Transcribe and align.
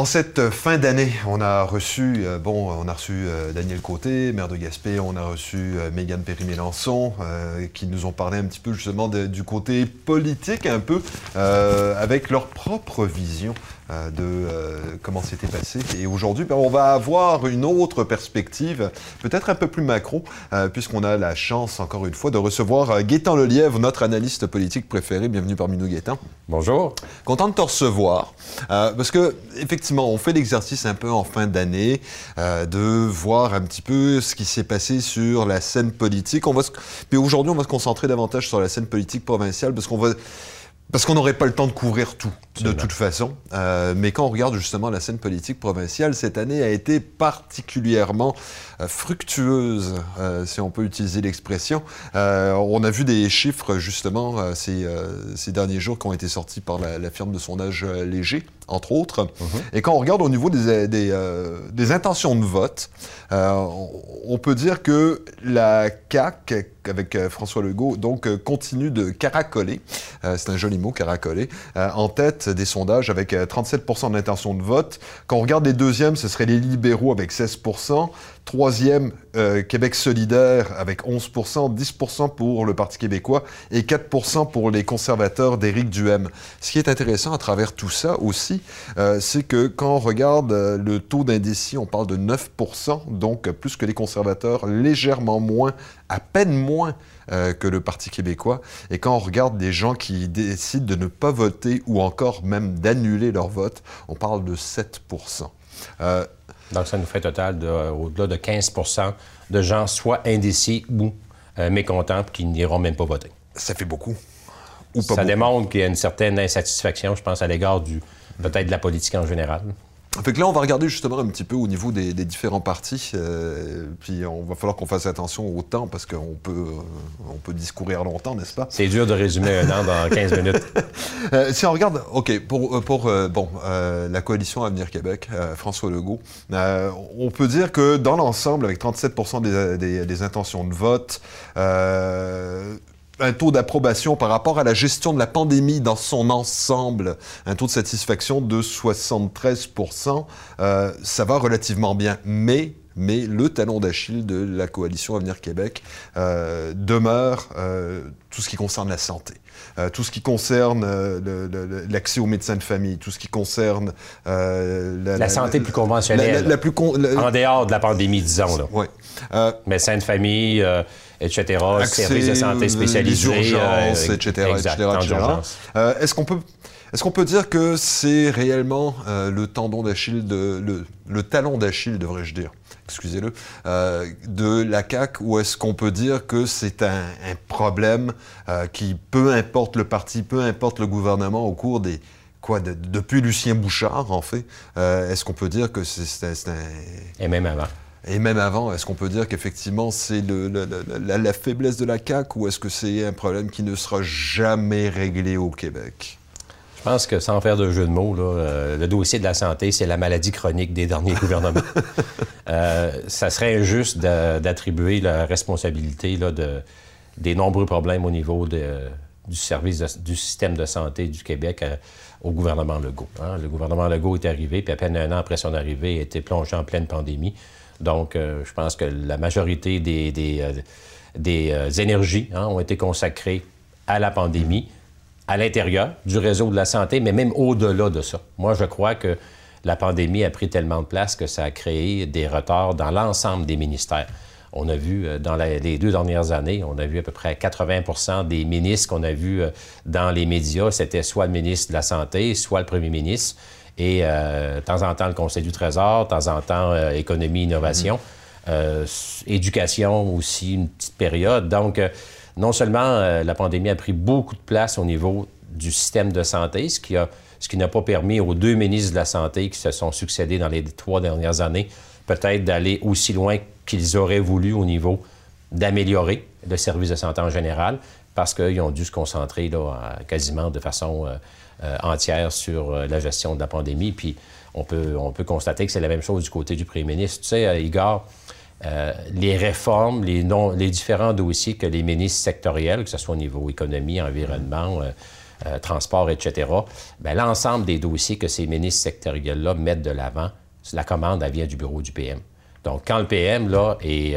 En 0.00 0.06
cette 0.06 0.48
fin 0.48 0.78
d'année, 0.78 1.12
on 1.28 1.42
a 1.42 1.62
reçu, 1.62 2.22
euh, 2.24 2.38
bon, 2.38 2.72
on 2.72 2.88
a 2.88 2.94
reçu 2.94 3.12
euh, 3.12 3.52
Daniel 3.52 3.82
Côté, 3.82 4.32
maire 4.32 4.48
de 4.48 4.56
Gaspé, 4.56 4.98
on 4.98 5.14
a 5.14 5.24
reçu 5.24 5.74
euh, 5.76 5.90
Mégane 5.90 6.22
Péry-Mélenchon, 6.22 7.12
qui 7.74 7.86
nous 7.86 8.06
ont 8.06 8.12
parlé 8.12 8.38
un 8.38 8.44
petit 8.44 8.60
peu 8.60 8.72
justement 8.72 9.08
du 9.08 9.44
côté 9.44 9.84
politique, 9.84 10.64
un 10.64 10.80
peu, 10.80 11.02
avec 11.34 12.30
leur 12.30 12.46
propre 12.46 13.04
vision 13.04 13.52
euh, 13.90 14.10
de 14.10 14.22
euh, 14.22 14.78
comment 15.02 15.22
c'était 15.22 15.48
passé. 15.48 15.80
Et 15.98 16.06
aujourd'hui, 16.06 16.44
ben, 16.44 16.54
on 16.54 16.68
va 16.68 16.92
avoir 16.92 17.46
une 17.48 17.64
autre 17.64 18.04
perspective, 18.04 18.90
peut-être 19.20 19.50
un 19.50 19.56
peu 19.56 19.66
plus 19.66 19.82
macro, 19.82 20.22
euh, 20.52 20.68
puisqu'on 20.68 21.02
a 21.02 21.16
la 21.16 21.34
chance, 21.34 21.80
encore 21.80 22.06
une 22.06 22.14
fois, 22.14 22.30
de 22.30 22.38
recevoir 22.38 23.02
Gaétan 23.02 23.34
Lelièvre, 23.34 23.80
notre 23.80 24.04
analyste 24.04 24.46
politique 24.46 24.88
préféré. 24.88 25.28
Bienvenue 25.28 25.56
parmi 25.56 25.76
nous, 25.76 25.88
Gaétan. 25.88 26.18
Bonjour. 26.48 26.94
Content 27.24 27.48
de 27.48 27.54
te 27.54 27.60
recevoir, 27.60 28.34
parce 28.68 29.10
que 29.10 29.34
effectivement, 29.56 29.89
on 29.98 30.18
fait 30.18 30.32
l'exercice 30.32 30.86
un 30.86 30.94
peu 30.94 31.10
en 31.10 31.24
fin 31.24 31.46
d'année 31.46 32.00
de 32.36 33.06
voir 33.06 33.54
un 33.54 33.60
petit 33.60 33.82
peu 33.82 34.20
ce 34.20 34.34
qui 34.34 34.44
s'est 34.44 34.64
passé 34.64 35.00
sur 35.00 35.46
la 35.46 35.60
scène 35.60 35.92
politique. 35.92 36.46
On 36.46 36.52
va 36.52 36.62
Puis 37.08 37.18
aujourd'hui, 37.18 37.50
on 37.50 37.54
va 37.54 37.62
se 37.62 37.68
concentrer 37.68 38.08
davantage 38.08 38.48
sur 38.48 38.60
la 38.60 38.68
scène 38.68 38.86
politique 38.86 39.24
provinciale, 39.24 39.74
parce 39.74 39.86
qu'on 39.86 39.98
va 39.98 40.14
parce 40.90 41.04
qu'on 41.04 41.14
n'aurait 41.14 41.34
pas 41.34 41.46
le 41.46 41.52
temps 41.52 41.66
de 41.66 41.72
couvrir 41.72 42.16
tout, 42.16 42.32
de 42.62 42.72
toute 42.72 42.92
façon. 42.92 43.36
Euh, 43.52 43.94
mais 43.96 44.10
quand 44.10 44.24
on 44.24 44.28
regarde 44.28 44.54
justement 44.54 44.90
la 44.90 44.98
scène 44.98 45.18
politique 45.18 45.60
provinciale, 45.60 46.14
cette 46.14 46.36
année 46.36 46.62
a 46.62 46.68
été 46.68 46.98
particulièrement 46.98 48.34
euh, 48.80 48.88
fructueuse, 48.88 49.94
euh, 50.18 50.44
si 50.46 50.60
on 50.60 50.70
peut 50.70 50.84
utiliser 50.84 51.20
l'expression. 51.20 51.82
on 52.14 52.82
a 52.82 52.90
vu 52.90 53.04
des 53.04 53.28
chiffres 53.28 53.78
justement 53.78 54.54
ces, 54.54 54.86
ces, 55.36 55.52
derniers 55.52 55.80
jours 55.80 55.98
qui 55.98 56.06
ont 56.06 56.12
été 56.12 56.28
sortis 56.28 56.60
par 56.60 56.78
la, 56.78 57.10
firme 57.10 57.32
de 57.32 57.38
sondage 57.38 57.84
Léger, 57.84 58.44
entre 58.70 58.92
autres. 58.92 59.24
Mhm. 59.40 59.60
Et 59.72 59.82
quand 59.82 59.92
on 59.92 59.98
regarde 59.98 60.22
au 60.22 60.28
niveau 60.28 60.50
des, 60.50 60.88
des, 60.88 61.14
des 61.72 61.92
intentions 61.92 62.34
de 62.34 62.44
vote, 62.44 62.90
on 63.30 64.38
peut 64.40 64.54
dire 64.54 64.82
que 64.82 65.24
la 65.42 65.88
CAQ 66.10 66.66
avec 66.88 67.14
euh, 67.14 67.28
François 67.28 67.62
Legault, 67.62 67.96
donc 67.96 68.26
euh, 68.26 68.38
continue 68.38 68.90
de 68.90 69.10
caracoler, 69.10 69.80
euh, 70.24 70.36
c'est 70.38 70.50
un 70.50 70.56
joli 70.56 70.78
mot, 70.78 70.92
caracoler, 70.92 71.48
en 71.76 72.08
tête 72.08 72.48
des 72.48 72.64
sondages 72.64 73.10
avec 73.10 73.32
37% 73.32 74.12
d'intention 74.12 74.54
de 74.54 74.62
vote. 74.62 75.00
Quand 75.26 75.36
on 75.36 75.40
regarde 75.40 75.66
les 75.66 75.72
deuxièmes, 75.72 76.16
ce 76.16 76.28
seraient 76.28 76.46
les 76.46 76.58
libéraux 76.58 77.12
avec 77.12 77.32
16%, 77.32 78.10
Troisième, 78.44 79.12
euh, 79.36 79.62
Québec 79.62 79.94
solidaire 79.94 80.72
avec 80.76 81.02
11% 81.02 81.72
10% 81.72 82.34
pour 82.34 82.66
le 82.66 82.74
Parti 82.74 82.98
québécois 82.98 83.44
et 83.70 83.84
4 83.84 84.50
pour 84.50 84.70
les 84.70 84.82
conservateurs 84.82 85.56
d'Éric 85.56 85.88
Duhem. 85.88 86.28
Ce 86.60 86.72
qui 86.72 86.78
est 86.78 86.88
intéressant 86.88 87.32
à 87.32 87.38
travers 87.38 87.72
tout 87.72 87.90
ça 87.90 88.18
aussi, 88.18 88.60
euh, 88.98 89.20
c'est 89.20 89.44
que 89.44 89.68
quand 89.68 89.94
on 89.94 89.98
regarde 90.00 90.50
euh, 90.52 90.78
le 90.78 90.98
taux 90.98 91.22
d'indécis, 91.22 91.78
on 91.78 91.86
parle 91.86 92.08
de 92.08 92.16
9% 92.16 93.18
donc 93.18 93.48
plus 93.50 93.76
que 93.76 93.86
les 93.86 93.94
conservateurs, 93.94 94.66
légèrement 94.66 95.38
moins, 95.38 95.72
à 96.08 96.18
peine 96.18 96.52
moins 96.52 96.96
que 97.60 97.68
le 97.68 97.80
Parti 97.80 98.10
québécois. 98.10 98.60
Et 98.90 98.98
quand 98.98 99.14
on 99.14 99.20
regarde 99.20 99.56
des 99.56 99.72
gens 99.72 99.94
qui 99.94 100.26
décident 100.26 100.84
de 100.84 100.96
ne 100.96 101.06
pas 101.06 101.30
voter 101.30 101.80
ou 101.86 102.00
encore 102.00 102.44
même 102.44 102.80
d'annuler 102.80 103.30
leur 103.30 103.46
vote, 103.46 103.84
on 104.08 104.16
parle 104.16 104.44
de 104.44 104.56
7 104.56 105.00
donc, 106.72 106.86
ça 106.86 106.98
nous 106.98 107.06
fait 107.06 107.20
total 107.20 107.58
au-delà 107.64 108.26
de 108.26 108.36
15% 108.36 109.12
de 109.50 109.62
gens 109.62 109.86
soit 109.86 110.20
indécis 110.26 110.86
ou 110.88 111.12
euh, 111.58 111.70
mécontents 111.70 112.24
qui 112.32 112.44
n'iront 112.44 112.78
même 112.78 112.96
pas 112.96 113.04
voter. 113.04 113.30
Ça 113.54 113.74
fait 113.74 113.84
beaucoup. 113.84 114.14
Ou 114.94 115.02
pas 115.02 115.14
ça 115.14 115.24
démontre 115.24 115.68
qu'il 115.68 115.80
y 115.80 115.82
a 115.82 115.86
une 115.86 115.96
certaine 115.96 116.38
insatisfaction, 116.38 117.14
je 117.16 117.22
pense, 117.22 117.42
à 117.42 117.46
l'égard 117.46 117.80
du 117.80 118.00
peut-être 118.42 118.66
de 118.66 118.70
la 118.70 118.78
politique 118.78 119.14
en 119.14 119.26
général. 119.26 119.62
Fait 120.24 120.32
que 120.32 120.40
là, 120.40 120.48
on 120.48 120.52
va 120.52 120.60
regarder 120.60 120.88
justement 120.88 121.20
un 121.20 121.28
petit 121.28 121.44
peu 121.44 121.54
au 121.54 121.68
niveau 121.68 121.92
des, 121.92 122.12
différents 122.12 122.60
partis. 122.60 123.12
Euh, 123.14 123.86
puis 124.00 124.26
on 124.26 124.42
va 124.42 124.56
falloir 124.56 124.76
qu'on 124.76 124.86
fasse 124.86 125.06
attention 125.06 125.56
au 125.56 125.62
temps 125.62 125.86
parce 125.86 126.04
qu'on 126.04 126.34
peut, 126.42 126.50
euh, 126.50 127.30
on 127.32 127.36
peut 127.36 127.54
discourir 127.54 128.02
longtemps, 128.02 128.34
n'est-ce 128.34 128.54
pas? 128.54 128.66
C'est 128.70 128.88
dur 128.88 129.06
de 129.06 129.12
résumer 129.12 129.60
un 129.60 129.70
an 129.70 129.84
dans 129.84 130.08
15 130.10 130.36
minutes. 130.36 130.62
Euh, 131.32 131.52
si 131.52 131.64
on 131.64 131.72
regarde, 131.72 132.02
OK, 132.12 132.40
pour, 132.48 132.82
pour 132.82 133.10
bon, 133.30 133.48
la 133.62 134.20
coalition 134.22 134.64
Avenir 134.64 134.90
Québec, 134.90 135.28
François 135.54 135.90
Legault, 135.90 136.18
on 136.50 137.30
peut 137.30 137.46
dire 137.46 137.70
que 137.72 137.96
dans 137.96 138.16
l'ensemble, 138.16 138.64
avec 138.64 138.78
37 138.78 139.14
des, 139.78 140.06
des, 140.06 140.22
intentions 140.22 140.64
de 140.64 140.74
vote, 140.74 141.20
un 143.20 143.32
taux 143.32 143.50
d'approbation 143.50 144.16
par 144.16 144.28
rapport 144.28 144.58
à 144.58 144.64
la 144.64 144.74
gestion 144.74 145.12
de 145.12 145.18
la 145.18 145.26
pandémie 145.26 145.80
dans 145.80 145.96
son 145.96 146.30
ensemble, 146.30 147.16
un 147.46 147.54
taux 147.54 147.66
de 147.66 147.70
satisfaction 147.70 148.40
de 148.40 148.62
73 148.62 149.68
euh, 150.60 150.92
ça 151.02 151.24
va 151.24 151.38
relativement 151.38 151.94
bien. 151.94 152.18
Mais 152.24 152.74
mais 152.96 153.20
le 153.20 153.48
talon 153.48 153.78
d'Achille 153.78 154.26
de 154.26 154.44
la 154.44 154.66
coalition 154.66 155.14
Avenir 155.14 155.40
Québec 155.40 155.82
euh, 156.16 156.74
demeure 156.74 157.48
euh, 157.56 158.02
tout 158.30 158.42
ce 158.42 158.48
qui 158.48 158.56
concerne 158.56 158.88
la 158.88 158.98
santé, 158.98 159.34
tout 159.92 160.02
ce 160.02 160.10
qui 160.10 160.20
concerne 160.20 160.84
l'accès 161.88 162.20
aux 162.20 162.26
médecins 162.26 162.56
de 162.56 162.62
famille, 162.62 162.98
tout 162.98 163.12
ce 163.12 163.18
qui 163.18 163.28
concerne 163.28 163.92
la, 164.26 165.28
santé 165.28 165.60
plus 165.60 165.72
conventionnelle, 165.72 166.46
la, 166.46 166.58
plus 166.58 166.72
en 166.76 167.30
dehors 167.30 167.66
de 167.66 167.70
la 167.70 167.78
pandémie, 167.78 168.20
disons. 168.22 168.56
Là. 168.56 168.66
Ouais. 168.72 168.88
médecins 169.66 169.96
de 169.96 170.02
famille 170.02 170.66
etc., 171.20 171.64
services 171.84 172.28
de 172.28 172.34
santé 172.34 172.68
spécialisés. 172.68 173.34
Les 173.34 173.50
urgences, 173.50 174.08
euh, 174.08 174.14
etc., 174.14 174.48
euh, 175.76 175.94
Est-ce 176.00 176.14
qu'on 176.14 176.24
peut... 176.24 176.38
Est-ce 176.92 177.04
qu'on 177.04 177.12
peut 177.12 177.24
dire 177.24 177.48
que 177.48 177.76
c'est 177.76 178.30
réellement 178.30 178.96
euh, 179.06 179.30
le 179.30 179.46
tendon 179.46 179.84
d'Achille, 179.84 180.24
de, 180.26 180.84
le, 181.06 181.22
talon 181.22 181.56
d'Achille, 181.56 181.98
devrais-je 181.98 182.34
dire, 182.34 182.50
excusez-le, 182.84 183.32
de 184.26 184.62
la 184.64 184.82
CAQ, 184.82 185.22
ou 185.22 185.38
est-ce 185.38 185.56
qu'on 185.56 185.72
peut 185.72 185.92
dire 185.92 186.26
que 186.26 186.46
c'est 186.46 186.82
un, 186.82 187.04
problème 187.46 188.12
qui, 188.72 188.96
peu 189.12 189.32
importe 189.32 189.76
le 189.76 189.84
parti, 189.84 190.22
peu 190.22 190.40
importe 190.40 190.80
le 190.80 190.88
gouvernement, 190.88 191.46
au 191.46 191.52
cours 191.52 191.78
des, 191.78 192.00
quoi, 192.40 192.58
depuis 192.58 193.20
Lucien 193.20 193.54
Bouchard, 193.54 194.10
en 194.10 194.20
fait, 194.20 194.44
est-ce 194.76 195.24
qu'on 195.24 195.32
peut 195.32 195.48
dire 195.48 195.70
que 195.70 195.84
c'est 195.84 196.48
un... 196.48 196.56
Et 197.20 197.28
même 197.28 197.46
avant. 197.46 197.68
Et 198.08 198.18
même 198.18 198.38
avant, 198.38 198.72
est-ce 198.72 198.86
qu'on 198.86 198.94
peut 198.94 199.08
dire 199.08 199.28
qu'effectivement 199.28 199.90
c'est 199.90 200.22
la, 200.22 201.32
faiblesse 201.32 201.76
de 201.76 201.84
la 201.84 201.98
CAQ 202.04 202.38
ou 202.38 202.48
est-ce 202.48 202.58
que 202.58 202.68
c'est 202.68 203.04
un 203.04 203.12
problème 203.12 203.50
qui 203.50 203.62
ne 203.62 203.74
sera 203.74 204.00
jamais 204.02 204.88
réglé 204.88 205.36
au 205.36 205.50
Québec? 205.50 206.18
Je 206.78 206.82
pense 206.82 207.06
que 207.06 207.20
sans 207.20 207.38
faire 207.42 207.58
de 207.58 207.70
jeu 207.70 207.84
de 207.84 207.90
mots, 207.90 208.16
euh, 208.18 208.78
le 208.78 208.88
dossier 208.88 209.18
de 209.18 209.24
la 209.24 209.34
santé, 209.34 209.70
c'est 209.70 209.84
la 209.84 209.98
maladie 209.98 210.32
chronique 210.32 210.72
des 210.72 210.86
derniers 210.86 211.12
gouvernements. 211.20 211.60
Euh, 212.48 212.90
ça 213.06 213.28
serait 213.28 213.56
injuste 213.56 213.98
d'attribuer 213.98 215.00
la 215.00 215.26
responsabilité 215.26 216.16
de, 216.16 216.62
des 217.18 217.34
nombreux 217.34 217.66
problèmes 217.66 218.06
au 218.06 218.10
niveau 218.10 218.46
du 218.46 219.36
service 219.36 219.98
du 219.98 220.16
système 220.16 220.56
de 220.56 220.64
santé 220.64 221.06
du 221.06 221.22
Québec 221.22 221.62
euh, 221.62 221.76
au 222.22 222.30
gouvernement 222.30 222.78
Legault. 222.78 223.08
Hein. 223.20 223.36
Le 223.40 223.48
gouvernement 223.48 223.86
Legault 223.86 224.16
est 224.16 224.24
arrivé, 224.24 224.62
puis 224.62 224.72
à 224.72 224.76
peine 224.76 224.96
un 224.96 225.12
an 225.12 225.18
après 225.18 225.36
son 225.36 225.52
arrivée, 225.52 225.96
il 225.96 226.00
était 226.00 226.22
plongé 226.22 226.56
en 226.56 226.64
pleine 226.64 226.86
pandémie. 226.86 227.34
Donc, 227.80 228.14
euh, 228.14 228.42
je 228.44 228.52
pense 228.52 228.76
que 228.76 228.84
la 228.84 229.16
majorité 229.16 229.80
des, 229.80 230.12
des, 230.12 230.40
euh, 230.40 230.52
euh, 231.26 231.70
énergies 231.70 232.28
hein, 232.34 232.46
ont 232.46 232.60
été 232.60 232.76
consacrées 232.76 233.42
à 233.86 233.98
la 233.98 234.10
pandémie, 234.10 234.68
à 235.26 235.36
l'intérieur 235.36 235.94
du 236.04 236.18
réseau 236.18 236.50
de 236.50 236.56
la 236.56 236.64
santé, 236.64 237.00
mais 237.00 237.12
même 237.12 237.32
au-delà 237.34 237.88
de 237.88 238.02
ça. 238.02 238.20
Moi, 238.38 238.54
je 238.54 238.64
crois 238.64 238.94
que 238.94 239.16
la 239.64 239.76
pandémie 239.76 240.24
a 240.24 240.30
pris 240.30 240.48
tellement 240.48 240.80
de 240.80 240.86
place 240.86 241.16
que 241.16 241.26
ça 241.26 241.44
a 241.44 241.50
créé 241.50 242.06
des 242.06 242.26
retards 242.26 242.74
dans 242.74 242.90
l'ensemble 242.90 243.46
des 243.46 243.56
ministères. 243.56 244.06
On 244.52 244.68
a 244.68 244.74
vu 244.74 245.06
dans 245.20 245.36
les 245.36 245.78
deux 245.78 245.92
dernières 245.92 246.32
années, 246.32 246.64
on 246.64 246.76
a 246.78 246.86
vu 246.86 246.98
à 246.98 247.02
peu 247.02 247.12
près 247.12 247.34
80% 247.34 248.26
des 248.26 248.44
ministres 248.44 248.88
qu'on 248.88 249.04
a 249.04 249.12
vus 249.12 249.42
dans 249.86 250.10
les 250.10 250.26
médias, 250.26 250.72
c'était 250.72 251.04
soit 251.04 251.26
le 251.26 251.32
ministre 251.32 251.68
de 251.68 251.74
la 251.74 251.82
Santé, 251.82 252.34
soit 252.34 252.58
le 252.58 252.66
premier 252.66 252.90
ministre 252.90 253.36
et 253.78 254.00
euh, 254.02 254.56
de 254.56 254.60
temps 254.60 254.82
en 254.82 254.94
temps 254.94 255.08
le 255.08 255.14
Conseil 255.14 255.42
du 255.42 255.52
Trésor, 255.52 256.04
de 256.04 256.10
temps 256.10 256.26
en 256.26 256.40
temps 256.40 256.72
euh, 256.72 256.90
économie, 256.90 257.44
innovation, 257.44 257.98
euh, 258.48 258.86
éducation 259.26 260.14
aussi, 260.14 260.54
une 260.54 260.68
petite 260.68 260.96
période. 260.96 261.48
Donc, 261.48 261.80
non 262.36 262.52
seulement 262.52 263.22
la 263.22 263.34
pandémie 263.34 263.70
a 263.70 263.74
pris 263.74 263.92
beaucoup 263.92 264.34
de 264.34 264.40
place 264.40 264.78
au 264.78 264.84
niveau 264.84 265.28
du 265.50 265.72
système 265.72 266.12
de 266.12 266.22
santé, 266.22 266.68
ce 266.68 266.80
qui, 266.80 266.96
a, 266.96 267.08
ce 267.38 267.48
qui 267.48 267.56
n'a 267.56 267.68
pas 267.68 267.82
permis 267.82 268.20
aux 268.20 268.34
deux 268.34 268.54
ministres 268.54 268.92
de 268.92 268.96
la 268.96 269.04
Santé 269.04 269.50
qui 269.50 269.58
se 269.58 269.70
sont 269.70 269.92
succédés 269.92 270.38
dans 270.38 270.48
les 270.48 270.62
trois 270.62 271.00
dernières 271.00 271.40
années, 271.40 271.68
peut-être 272.06 272.44
d'aller 272.44 272.78
aussi 272.82 273.12
loin 273.12 273.38
qu'ils 273.66 273.96
auraient 273.96 274.20
voulu 274.20 274.52
au 274.52 274.64
niveau 274.64 275.02
d'améliorer 275.52 276.26
le 276.48 276.56
service 276.56 276.90
de 276.90 276.94
santé 276.94 277.20
en 277.20 277.30
général, 277.30 277.78
parce 278.20 278.34
qu'ils 278.34 278.60
ont 278.60 278.70
dû 278.70 278.84
se 278.84 278.90
concentrer 278.90 279.48
là, 279.48 279.98
quasiment 280.06 280.50
de 280.50 280.60
façon 280.60 281.06
euh, 281.62 281.76
entière 281.82 282.32
sur 282.32 282.70
euh, 282.70 282.86
la 282.86 283.00
gestion 283.00 283.34
de 283.34 283.40
la 283.40 283.46
pandémie. 283.46 283.92
Puis 283.92 284.14
on 284.52 284.62
peut, 284.62 284.94
on 284.98 285.10
peut 285.10 285.24
constater 285.24 285.64
que 285.64 285.72
c'est 285.72 285.80
la 285.80 285.88
même 285.88 286.02
chose 286.02 286.24
du 286.24 286.28
côté 286.28 286.54
du 286.54 286.66
premier 286.66 286.84
ministre. 286.84 287.20
Tu 287.20 287.28
sais, 287.28 287.46
euh, 287.46 287.58
Igor, 287.58 288.06
les 289.14 289.38
réformes, 289.38 290.04
les, 290.04 290.70
différents 290.70 291.14
dossiers 291.14 291.56
que 291.56 291.66
les 291.66 291.82
ministres 291.82 292.20
sectoriels, 292.20 292.84
que 292.84 292.90
ce 292.90 292.98
soit 292.98 293.14
au 293.14 293.18
niveau 293.18 293.48
économie, 293.48 294.02
environnement, 294.02 294.80
transport, 295.62 296.10
etc. 296.10 296.46
Bien, 297.00 297.14
l'ensemble 297.14 297.64
des 297.64 297.78
dossiers 297.78 298.18
que 298.18 298.28
ces 298.28 298.46
ministres 298.46 298.82
sectoriels-là 298.82 299.54
mettent 299.54 299.80
de 299.80 299.90
l'avant, 299.90 300.30
la 300.74 300.84
commande, 300.84 301.22
elle 301.22 301.32
vient 301.32 301.46
du 301.46 301.56
bureau 301.56 301.80
du 301.80 301.92
PM. 301.92 302.20
Donc, 302.62 302.82
quand 302.86 302.98
le 302.98 303.06
PM, 303.06 303.48
là, 303.48 303.78
est 303.82 304.14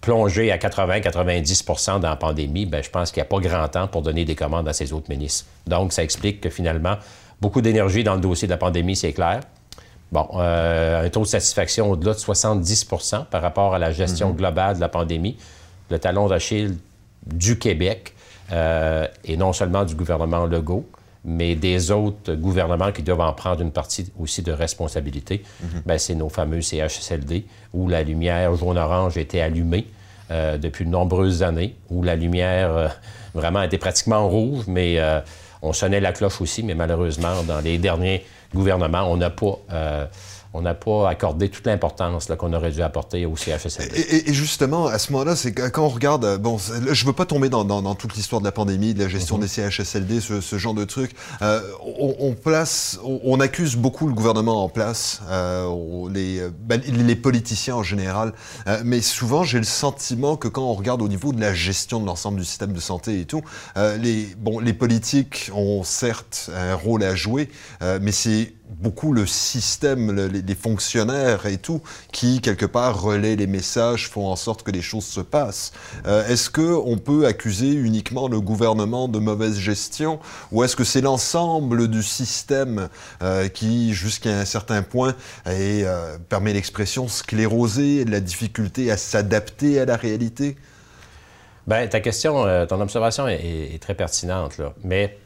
plongé 0.00 0.50
à 0.50 0.56
80-90% 0.56 2.00
dans 2.00 2.08
la 2.08 2.16
pandémie, 2.16 2.66
bien, 2.66 2.82
je 2.82 2.90
pense 2.90 3.10
qu'il 3.12 3.20
n'y 3.20 3.26
a 3.26 3.28
pas 3.28 3.38
grand 3.38 3.68
temps 3.68 3.86
pour 3.86 4.02
donner 4.02 4.24
des 4.24 4.34
commandes 4.34 4.68
à 4.68 4.72
ces 4.72 4.92
autres 4.92 5.10
ministres. 5.10 5.46
Donc, 5.66 5.92
ça 5.92 6.02
explique 6.02 6.40
que 6.40 6.48
finalement, 6.48 6.96
beaucoup 7.40 7.60
d'énergie 7.60 8.02
dans 8.02 8.14
le 8.14 8.20
dossier 8.20 8.48
de 8.48 8.52
la 8.52 8.56
pandémie, 8.56 8.96
c'est 8.96 9.12
clair. 9.12 9.40
Bon, 10.10 10.28
euh, 10.36 11.06
un 11.06 11.08
taux 11.08 11.20
de 11.20 11.26
satisfaction 11.26 11.90
au-delà 11.90 12.14
de 12.14 12.18
70% 12.18 13.26
par 13.26 13.42
rapport 13.42 13.74
à 13.74 13.78
la 13.78 13.92
gestion 13.92 14.30
mhm. 14.30 14.36
globale 14.36 14.76
de 14.76 14.80
la 14.80 14.88
pandémie. 14.88 15.36
Le 15.90 15.98
talon 15.98 16.28
d'Achille 16.28 16.76
du 17.26 17.58
Québec, 17.58 18.14
euh, 18.52 19.06
et 19.24 19.36
non 19.36 19.52
seulement 19.52 19.84
du 19.84 19.94
gouvernement 19.94 20.46
Legault, 20.46 20.88
mais 21.24 21.54
des 21.54 21.90
autres 21.90 22.34
gouvernements 22.34 22.92
qui 22.92 23.02
doivent 23.02 23.20
en 23.20 23.32
prendre 23.32 23.60
une 23.60 23.72
partie 23.72 24.10
aussi 24.18 24.42
de 24.42 24.52
responsabilité, 24.52 25.42
ben, 25.84 25.98
c'est 25.98 26.14
nos 26.14 26.28
fameux 26.28 26.60
CHSLD, 26.60 27.44
où 27.74 27.88
la 27.88 28.02
lumière 28.02 28.54
jaune-orange 28.56 29.16
était 29.18 29.40
allumée 29.40 29.86
euh, 30.30 30.56
depuis 30.56 30.84
de 30.84 30.90
nombreuses 30.90 31.42
années, 31.42 31.74
où 31.90 32.02
la 32.02 32.16
lumière 32.16 32.96
vraiment 33.34 33.62
était 33.62 33.78
pratiquement 33.78 34.28
rouge, 34.28 34.64
mais 34.66 34.98
on 35.62 35.72
sonnait 35.72 36.00
la 36.00 36.12
cloche 36.12 36.40
aussi, 36.40 36.62
mais 36.62 36.74
malheureusement, 36.74 37.42
dans 37.42 37.60
les 37.60 37.78
derniers 37.78 38.24
gouvernements, 38.54 39.10
on 39.10 39.16
n'a 39.16 39.30
pas 39.30 39.58
euh, 39.72 40.06
on 40.52 40.62
n'a 40.62 40.74
pas 40.74 41.08
accordé 41.08 41.48
toute 41.48 41.66
l'importance 41.66 42.26
qu'on 42.38 42.52
aurait 42.52 42.72
dû 42.72 42.82
apporter 42.82 43.24
au 43.24 43.36
CHSLD. 43.36 44.24
Et, 44.26 44.32
justement, 44.32 44.86
à 44.86 44.98
ce 44.98 45.12
moment-là, 45.12 45.36
c'est 45.36 45.52
quand 45.52 45.84
on 45.84 45.88
regarde, 45.88 46.24
euh, 46.24 46.38
bon, 46.38 46.58
je 46.58 47.06
veux 47.06 47.12
pas 47.12 47.26
tomber 47.26 47.48
dans, 47.48 47.94
toute 47.94 48.14
l'histoire 48.16 48.40
de 48.40 48.46
la 48.46 48.52
pandémie, 48.52 48.94
de 48.94 49.00
la 49.02 49.08
gestion 49.08 49.36
mhm. 49.36 49.42
des 49.42 49.48
CHSLD, 49.48 50.20
ce, 50.20 50.58
genre 50.58 50.74
de 50.74 50.84
trucs. 50.84 51.12
Euh, 51.42 51.60
on, 51.98 52.34
place, 52.34 52.98
on, 53.04 53.38
accuse 53.40 53.76
beaucoup 53.76 54.08
le 54.08 54.14
gouvernement 54.14 54.64
en 54.64 54.68
place, 54.68 55.20
euh, 55.28 56.08
les, 56.12 56.42
ben, 56.60 56.80
les, 56.80 57.16
politiciens 57.16 57.76
en 57.76 57.82
général, 57.82 58.32
mais 58.84 59.00
souvent 59.00 59.44
j'ai 59.44 59.58
le 59.58 59.64
sentiment 59.64 60.36
que 60.36 60.48
quand 60.48 60.62
on 60.62 60.74
regarde 60.74 61.02
au 61.02 61.08
niveau 61.08 61.32
de 61.32 61.40
la 61.40 61.54
gestion 61.54 62.00
de 62.00 62.06
l'ensemble 62.06 62.38
du 62.38 62.44
système 62.44 62.72
de 62.72 62.80
santé 62.80 63.20
et 63.20 63.24
tout, 63.24 63.42
les, 63.76 64.26
bon, 64.38 64.58
les 64.58 64.72
politiques 64.72 65.50
ont 65.54 65.82
certes 65.84 66.50
un 66.54 66.74
rôle 66.74 67.02
à 67.02 67.14
jouer, 67.14 67.50
mais 67.80 68.12
c'est 68.12 68.52
beaucoup 68.78 69.12
le 69.12 69.26
système, 69.26 70.28
les, 70.28 70.54
fonctionnaires 70.54 71.46
et 71.46 71.58
tout, 71.58 71.80
qui 72.12 72.40
quelque 72.40 72.66
part 72.66 73.00
relaient 73.00 73.36
les 73.36 73.46
messages, 73.46 74.08
font 74.08 74.26
en 74.26 74.36
sorte 74.36 74.62
que 74.62 74.70
les 74.70 74.82
choses 74.82 75.04
se 75.04 75.20
passent. 75.20 75.72
Euh, 76.06 76.26
est-ce 76.28 76.50
que 76.50 76.60
on 76.60 76.96
peut 76.96 77.26
accuser 77.26 77.72
uniquement 77.72 78.28
le 78.28 78.40
gouvernement 78.40 79.08
de 79.08 79.18
mauvaise 79.18 79.58
gestion, 79.58 80.20
ou 80.52 80.62
est-ce 80.62 80.76
que 80.76 80.84
c'est 80.84 81.00
l'ensemble 81.00 81.88
du 81.88 82.02
système 82.02 82.88
euh, 83.22 83.48
qui, 83.48 83.92
jusqu'à 83.94 84.38
un 84.38 84.44
certain 84.44 84.82
point, 84.82 85.14
est, 85.46 85.84
euh, 85.84 86.16
permet 86.28 86.52
l'expression 86.52 87.08
sclérosée, 87.08 88.04
la 88.04 88.20
difficulté 88.20 88.90
à 88.90 88.96
s'adapter 88.96 89.80
à 89.80 89.84
la 89.84 89.96
réalité? 89.96 90.56
Bien, 91.66 91.86
ta 91.86 92.00
question, 92.00 92.66
ton 92.66 92.80
observation 92.80 93.28
est, 93.28 93.74
est 93.74 93.82
très 93.82 93.94
pertinente, 93.94 94.58
là. 94.58 94.72
mais 94.82 95.18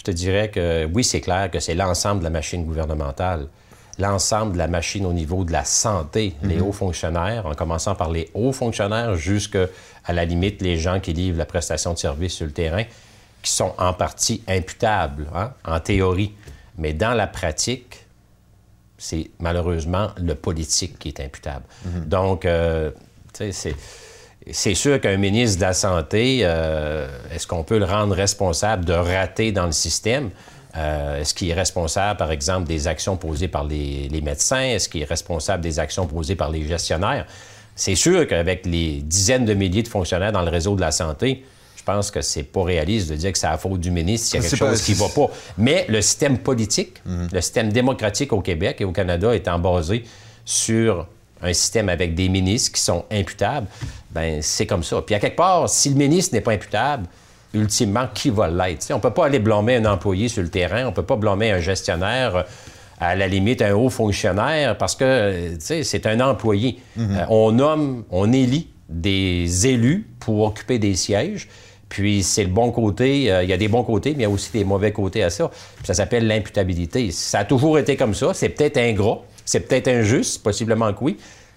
je 0.00 0.04
te 0.04 0.10
dirais 0.12 0.48
que 0.48 0.86
oui, 0.86 1.04
c'est 1.04 1.20
clair 1.20 1.50
que 1.50 1.60
c'est 1.60 1.74
l'ensemble 1.74 2.20
de 2.20 2.24
la 2.24 2.30
machine 2.30 2.64
gouvernementale, 2.64 3.48
l'ensemble 3.98 4.54
de 4.54 4.58
la 4.58 4.66
machine 4.66 5.04
au 5.04 5.12
niveau 5.12 5.44
de 5.44 5.52
la 5.52 5.66
santé, 5.66 6.34
les 6.42 6.56
mhm. 6.56 6.62
hauts 6.62 6.72
fonctionnaires, 6.72 7.44
en 7.44 7.54
commençant 7.54 7.94
par 7.94 8.10
les 8.10 8.30
hauts 8.32 8.52
fonctionnaires 8.52 9.16
jusqu'à 9.16 9.66
la 10.08 10.24
limite 10.24 10.62
les 10.62 10.78
gens 10.78 11.00
qui 11.00 11.12
livrent 11.12 11.36
la 11.36 11.44
prestation 11.44 11.92
de 11.92 11.98
service 11.98 12.32
sur 12.32 12.46
le 12.46 12.52
terrain, 12.52 12.84
qui 13.42 13.50
sont 13.50 13.74
en 13.76 13.92
partie 13.92 14.42
imputables, 14.48 15.26
hein, 15.34 15.52
en 15.66 15.80
théorie. 15.80 16.32
Mais 16.78 16.94
dans 16.94 17.12
la 17.12 17.26
pratique, 17.26 18.06
c'est 18.96 19.30
malheureusement 19.38 20.12
le 20.16 20.34
politique 20.34 20.98
qui 20.98 21.08
est 21.08 21.20
imputable. 21.20 21.66
Mhm. 21.84 22.04
Donc, 22.06 22.46
euh, 22.46 22.90
tu 23.34 23.52
sais, 23.52 23.52
c'est 23.52 23.76
c'est 24.50 24.74
sûr 24.74 25.00
qu'un 25.00 25.16
ministre 25.16 25.58
de 25.58 25.62
la 25.62 25.72
Santé, 25.72 26.40
euh, 26.42 27.08
est-ce 27.34 27.46
qu'on 27.46 27.62
peut 27.62 27.78
le 27.78 27.84
rendre 27.84 28.14
responsable 28.14 28.84
de 28.84 28.92
rater 28.92 29.52
dans 29.52 29.66
le 29.66 29.72
système? 29.72 30.30
Euh, 30.76 31.20
est-ce 31.20 31.34
qu'il 31.34 31.50
est 31.50 31.54
responsable, 31.54 32.18
par 32.18 32.30
exemple, 32.30 32.66
des 32.66 32.86
actions 32.86 33.16
posées 33.16 33.48
par 33.48 33.64
les, 33.64 34.08
médecins? 34.22 34.62
Est-ce 34.62 34.88
qu'il 34.88 35.02
est 35.02 35.08
responsable 35.08 35.62
des 35.62 35.78
actions 35.78 36.06
posées 36.06 36.36
par 36.36 36.50
les 36.50 36.66
gestionnaires? 36.66 37.26
C'est 37.74 37.94
sûr 37.94 38.26
qu'avec 38.26 38.66
les 38.66 39.00
dizaines 39.02 39.44
de 39.44 39.54
milliers 39.54 39.82
de 39.82 39.88
fonctionnaires 39.88 40.32
dans 40.32 40.42
le 40.42 40.50
réseau 40.50 40.74
de 40.74 40.80
la 40.80 40.92
santé, 40.92 41.44
je 41.76 41.82
pense 41.82 42.10
que 42.10 42.20
c'est 42.20 42.42
pas 42.42 42.62
réaliste 42.62 43.10
de 43.10 43.16
dire 43.16 43.32
que 43.32 43.38
c'est 43.38 43.48
la 43.48 43.58
faute 43.58 43.80
du 43.80 43.90
ministre 43.90 44.28
s'il 44.28 44.42
y 44.42 44.46
a 44.46 44.48
quelque 44.48 44.58
chose 44.58 44.82
qui 44.82 44.92
ne 44.92 44.96
va 44.96 45.08
pas. 45.08 45.32
Mais 45.58 45.86
le 45.88 46.00
système 46.02 46.38
politique, 46.38 46.98
mhm. 47.04 47.28
le 47.32 47.40
système 47.40 47.72
démocratique 47.72 48.32
au 48.32 48.40
Québec 48.40 48.76
et 48.80 48.84
au 48.84 48.92
Canada 48.92 49.34
étant 49.34 49.58
basé 49.58 50.04
sur 50.44 51.06
un 51.42 51.52
système 51.52 51.88
avec 51.88 52.14
des 52.14 52.28
ministres 52.28 52.72
qui 52.72 52.80
sont 52.80 53.04
imputables, 53.10 53.66
ben 54.10 54.42
c'est 54.42 54.66
comme 54.66 54.82
ça. 54.82 55.02
Puis 55.02 55.14
à 55.14 55.20
quelque 55.20 55.36
part, 55.36 55.68
si 55.68 55.88
le 55.88 55.94
ministre 55.94 56.34
n'est 56.34 56.40
pas 56.40 56.52
imputable, 56.52 57.06
ultimement, 57.54 58.06
qui 58.12 58.30
va 58.30 58.48
l'être? 58.48 58.86
on 58.90 58.96
ne 58.96 59.00
peut 59.00 59.10
pas 59.10 59.26
aller 59.26 59.38
blâmer 59.38 59.76
un 59.76 59.84
employé 59.86 60.28
sur 60.28 60.42
le 60.42 60.48
terrain, 60.48 60.84
on 60.84 60.90
ne 60.90 60.94
peut 60.94 61.02
pas 61.02 61.16
blâmer 61.16 61.50
un 61.50 61.58
gestionnaire, 61.60 62.44
à 63.00 63.16
la 63.16 63.28
limite 63.28 63.62
un 63.62 63.74
haut 63.74 63.88
fonctionnaire, 63.88 64.76
parce 64.76 64.94
que 64.94 65.56
c'est 65.58 66.06
un 66.06 66.20
employé. 66.20 66.78
Mhm. 66.96 67.16
Euh, 67.16 67.24
on 67.30 67.52
nomme, 67.52 68.04
on 68.10 68.32
élit 68.32 68.68
des 68.88 69.66
élus 69.66 70.06
pour 70.20 70.42
occuper 70.42 70.78
des 70.78 70.94
sièges. 70.94 71.48
Puis 71.88 72.22
c'est 72.22 72.44
le 72.44 72.50
bon 72.50 72.70
côté, 72.70 73.32
euh, 73.32 73.42
il 73.42 73.50
y 73.50 73.52
a 73.52 73.56
des 73.56 73.68
bons 73.68 73.82
côtés, 73.82 74.10
mais 74.10 74.18
il 74.18 74.22
y 74.22 74.26
a 74.26 74.30
aussi 74.30 74.52
des 74.52 74.64
mauvais 74.64 74.92
côtés 74.92 75.24
à 75.24 75.30
ça. 75.30 75.50
ça 75.82 75.94
s'appelle 75.94 76.26
l'imputabilité. 76.26 77.10
Ça 77.10 77.40
a 77.40 77.44
toujours 77.44 77.78
été 77.78 77.96
comme 77.96 78.14
ça. 78.14 78.32
C'est 78.32 78.50
peut-être 78.50 78.76
ingrat, 78.76 79.22
c'est 79.50 79.60
peut-être 79.60 79.88
injuste, 79.88 80.44
possiblement 80.44 80.92
que 80.92 81.02
oui, 81.02 81.16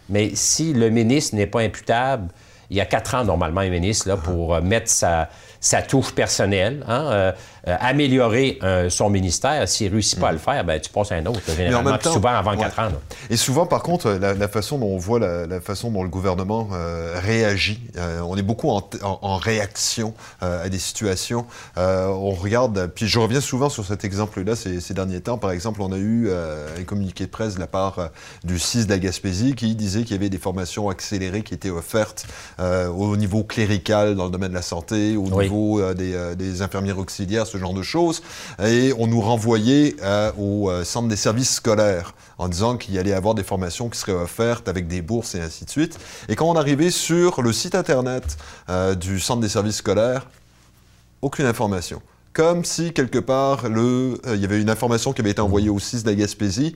mais 0.10 0.32
si 0.34 0.74
le 0.74 0.90
ministre 0.90 1.36
n'est 1.36 1.46
pas 1.46 1.62
imputable, 1.62 2.30
il 2.72 2.78
y 2.78 2.82
a 2.82 2.88
quatre 2.88 3.14
ans, 3.14 3.24
normalement, 3.24 3.62
un 3.62 3.70
ministre, 3.70 4.08
là, 4.08 4.18
pour 4.18 4.56
euh, 4.56 4.62
mettre 4.62 4.90
sa, 4.90 5.30
sa 5.64 5.82
touche 5.82 6.12
personnelle, 6.12 6.84
hein, 6.90 7.06
euh, 7.06 7.32
euh, 7.70 7.78
améliorer 7.80 8.60
son 8.90 9.10
ministère. 9.10 9.68
S'il 9.70 9.88
ne 9.88 9.94
réussit 9.94 10.20
pas 10.20 10.28
à 10.28 10.32
le 10.34 10.38
mm. 10.38 10.42
faire, 10.42 10.66
ben, 10.66 10.82
tu 10.82 10.90
passes 10.90 11.14
à 11.14 11.16
un 11.16 11.26
autre, 11.26 11.40
généralement, 11.56 11.98
souvent 12.02 12.36
avant 12.36 12.58
quatre 12.58 12.80
ans. 12.80 12.92
Et 13.30 13.38
souvent, 13.38 13.66
par 13.66 13.82
contre, 13.82 14.12
la, 14.12 14.48
façon 14.50 14.78
dont 14.78 14.88
on 14.88 14.98
voit 14.98 15.20
la, 15.20 15.62
façon 15.62 15.90
dont 15.90 16.04
le 16.04 16.10
gouvernement 16.10 16.68
réagit, 17.16 17.82
on 18.28 18.36
est 18.36 18.42
beaucoup 18.42 18.70
en, 18.70 19.38
réaction 19.38 20.14
à 20.42 20.68
des 20.68 20.80
situations. 20.80 21.46
on 21.78 22.32
regarde, 22.32 22.92
puis 22.94 23.08
je 23.08 23.18
reviens 23.18 23.40
souvent 23.40 23.70
sur 23.70 23.86
cet 23.86 24.04
exemple-là 24.04 24.58
ces, 24.58 24.82
ces, 24.82 24.94
derniers 24.94 25.22
temps. 25.22 25.38
Par 25.38 25.52
exemple, 25.52 25.82
on 25.82 25.94
a 25.94 25.98
eu 25.98 26.30
un 26.30 26.84
communiqué 26.84 27.24
de 27.26 27.30
presse 27.30 27.56
de 27.56 27.62
la 27.62 27.68
part 27.68 28.10
du 28.44 28.60
CIS 28.60 28.86
de 28.86 28.90
la 28.90 29.00
Gaspésie 29.00 29.56
qui 29.56 29.74
disait 29.76 30.02
qu'il 30.02 30.12
y 30.12 30.20
avait 30.20 30.30
des 30.30 30.38
formations 30.38 30.90
accélérées 30.90 31.44
qui 31.44 31.54
étaient 31.54 31.70
offertes 31.70 32.28
au 32.60 33.16
niveau 33.16 33.46
clérical 33.46 34.16
dans 34.16 34.26
le 34.26 34.32
domaine 34.32 34.50
de 34.50 34.56
la 34.56 34.62
santé, 34.62 35.16
au 35.16 35.30
niveau 35.30 35.53
euh, 35.54 35.94
euh, 36.00 36.36
des, 36.36 36.62
infirmières 36.62 36.98
auxiliaires, 36.98 37.48
ce 37.48 37.58
genre 37.58 37.74
de 37.74 37.82
choses. 37.82 38.22
Et 38.64 38.94
on 38.98 39.08
nous 39.08 39.22
renvoyait 39.22 39.96
euh, 40.02 40.32
au 40.38 40.72
centre 40.84 41.08
des 41.08 41.16
services 41.16 41.56
scolaires 41.56 42.14
en 42.38 42.48
disant 42.48 42.78
qu'il 42.78 42.94
y 42.94 43.00
allait 43.00 43.14
avoir 43.14 43.36
des 43.36 43.44
formations 43.44 43.90
qui 43.90 44.00
seraient 44.00 44.14
offertes 44.14 44.68
avec 44.68 44.88
des 44.88 45.02
bourses 45.02 45.36
et 45.36 45.42
ainsi 45.42 45.66
de 45.66 45.70
suite. 45.70 46.00
Et 46.30 46.36
quand 46.36 46.50
on 46.50 46.56
arrivait 46.56 46.92
sur 46.92 47.42
le 47.42 47.54
site 47.54 47.76
Internet 47.76 48.38
du 49.00 49.20
centre 49.20 49.42
des 49.42 49.50
services 49.50 49.78
scolaires, 49.78 50.28
aucune 51.22 51.46
information 51.46 52.02
comme 52.34 52.66
si 52.66 52.94
quelque 52.94 53.20
part 53.20 53.70
le, 53.70 54.18
il 54.34 54.42
y 54.42 54.46
avait 54.46 54.60
une 54.60 54.72
information 54.72 55.14
qui 55.14 55.22
avait 55.22 55.30
été 55.30 55.42
envoyée 55.42 55.70
au 55.70 55.78
CIS 55.78 56.02
de 56.02 56.10
la 56.10 56.16
Gaspésie, 56.16 56.74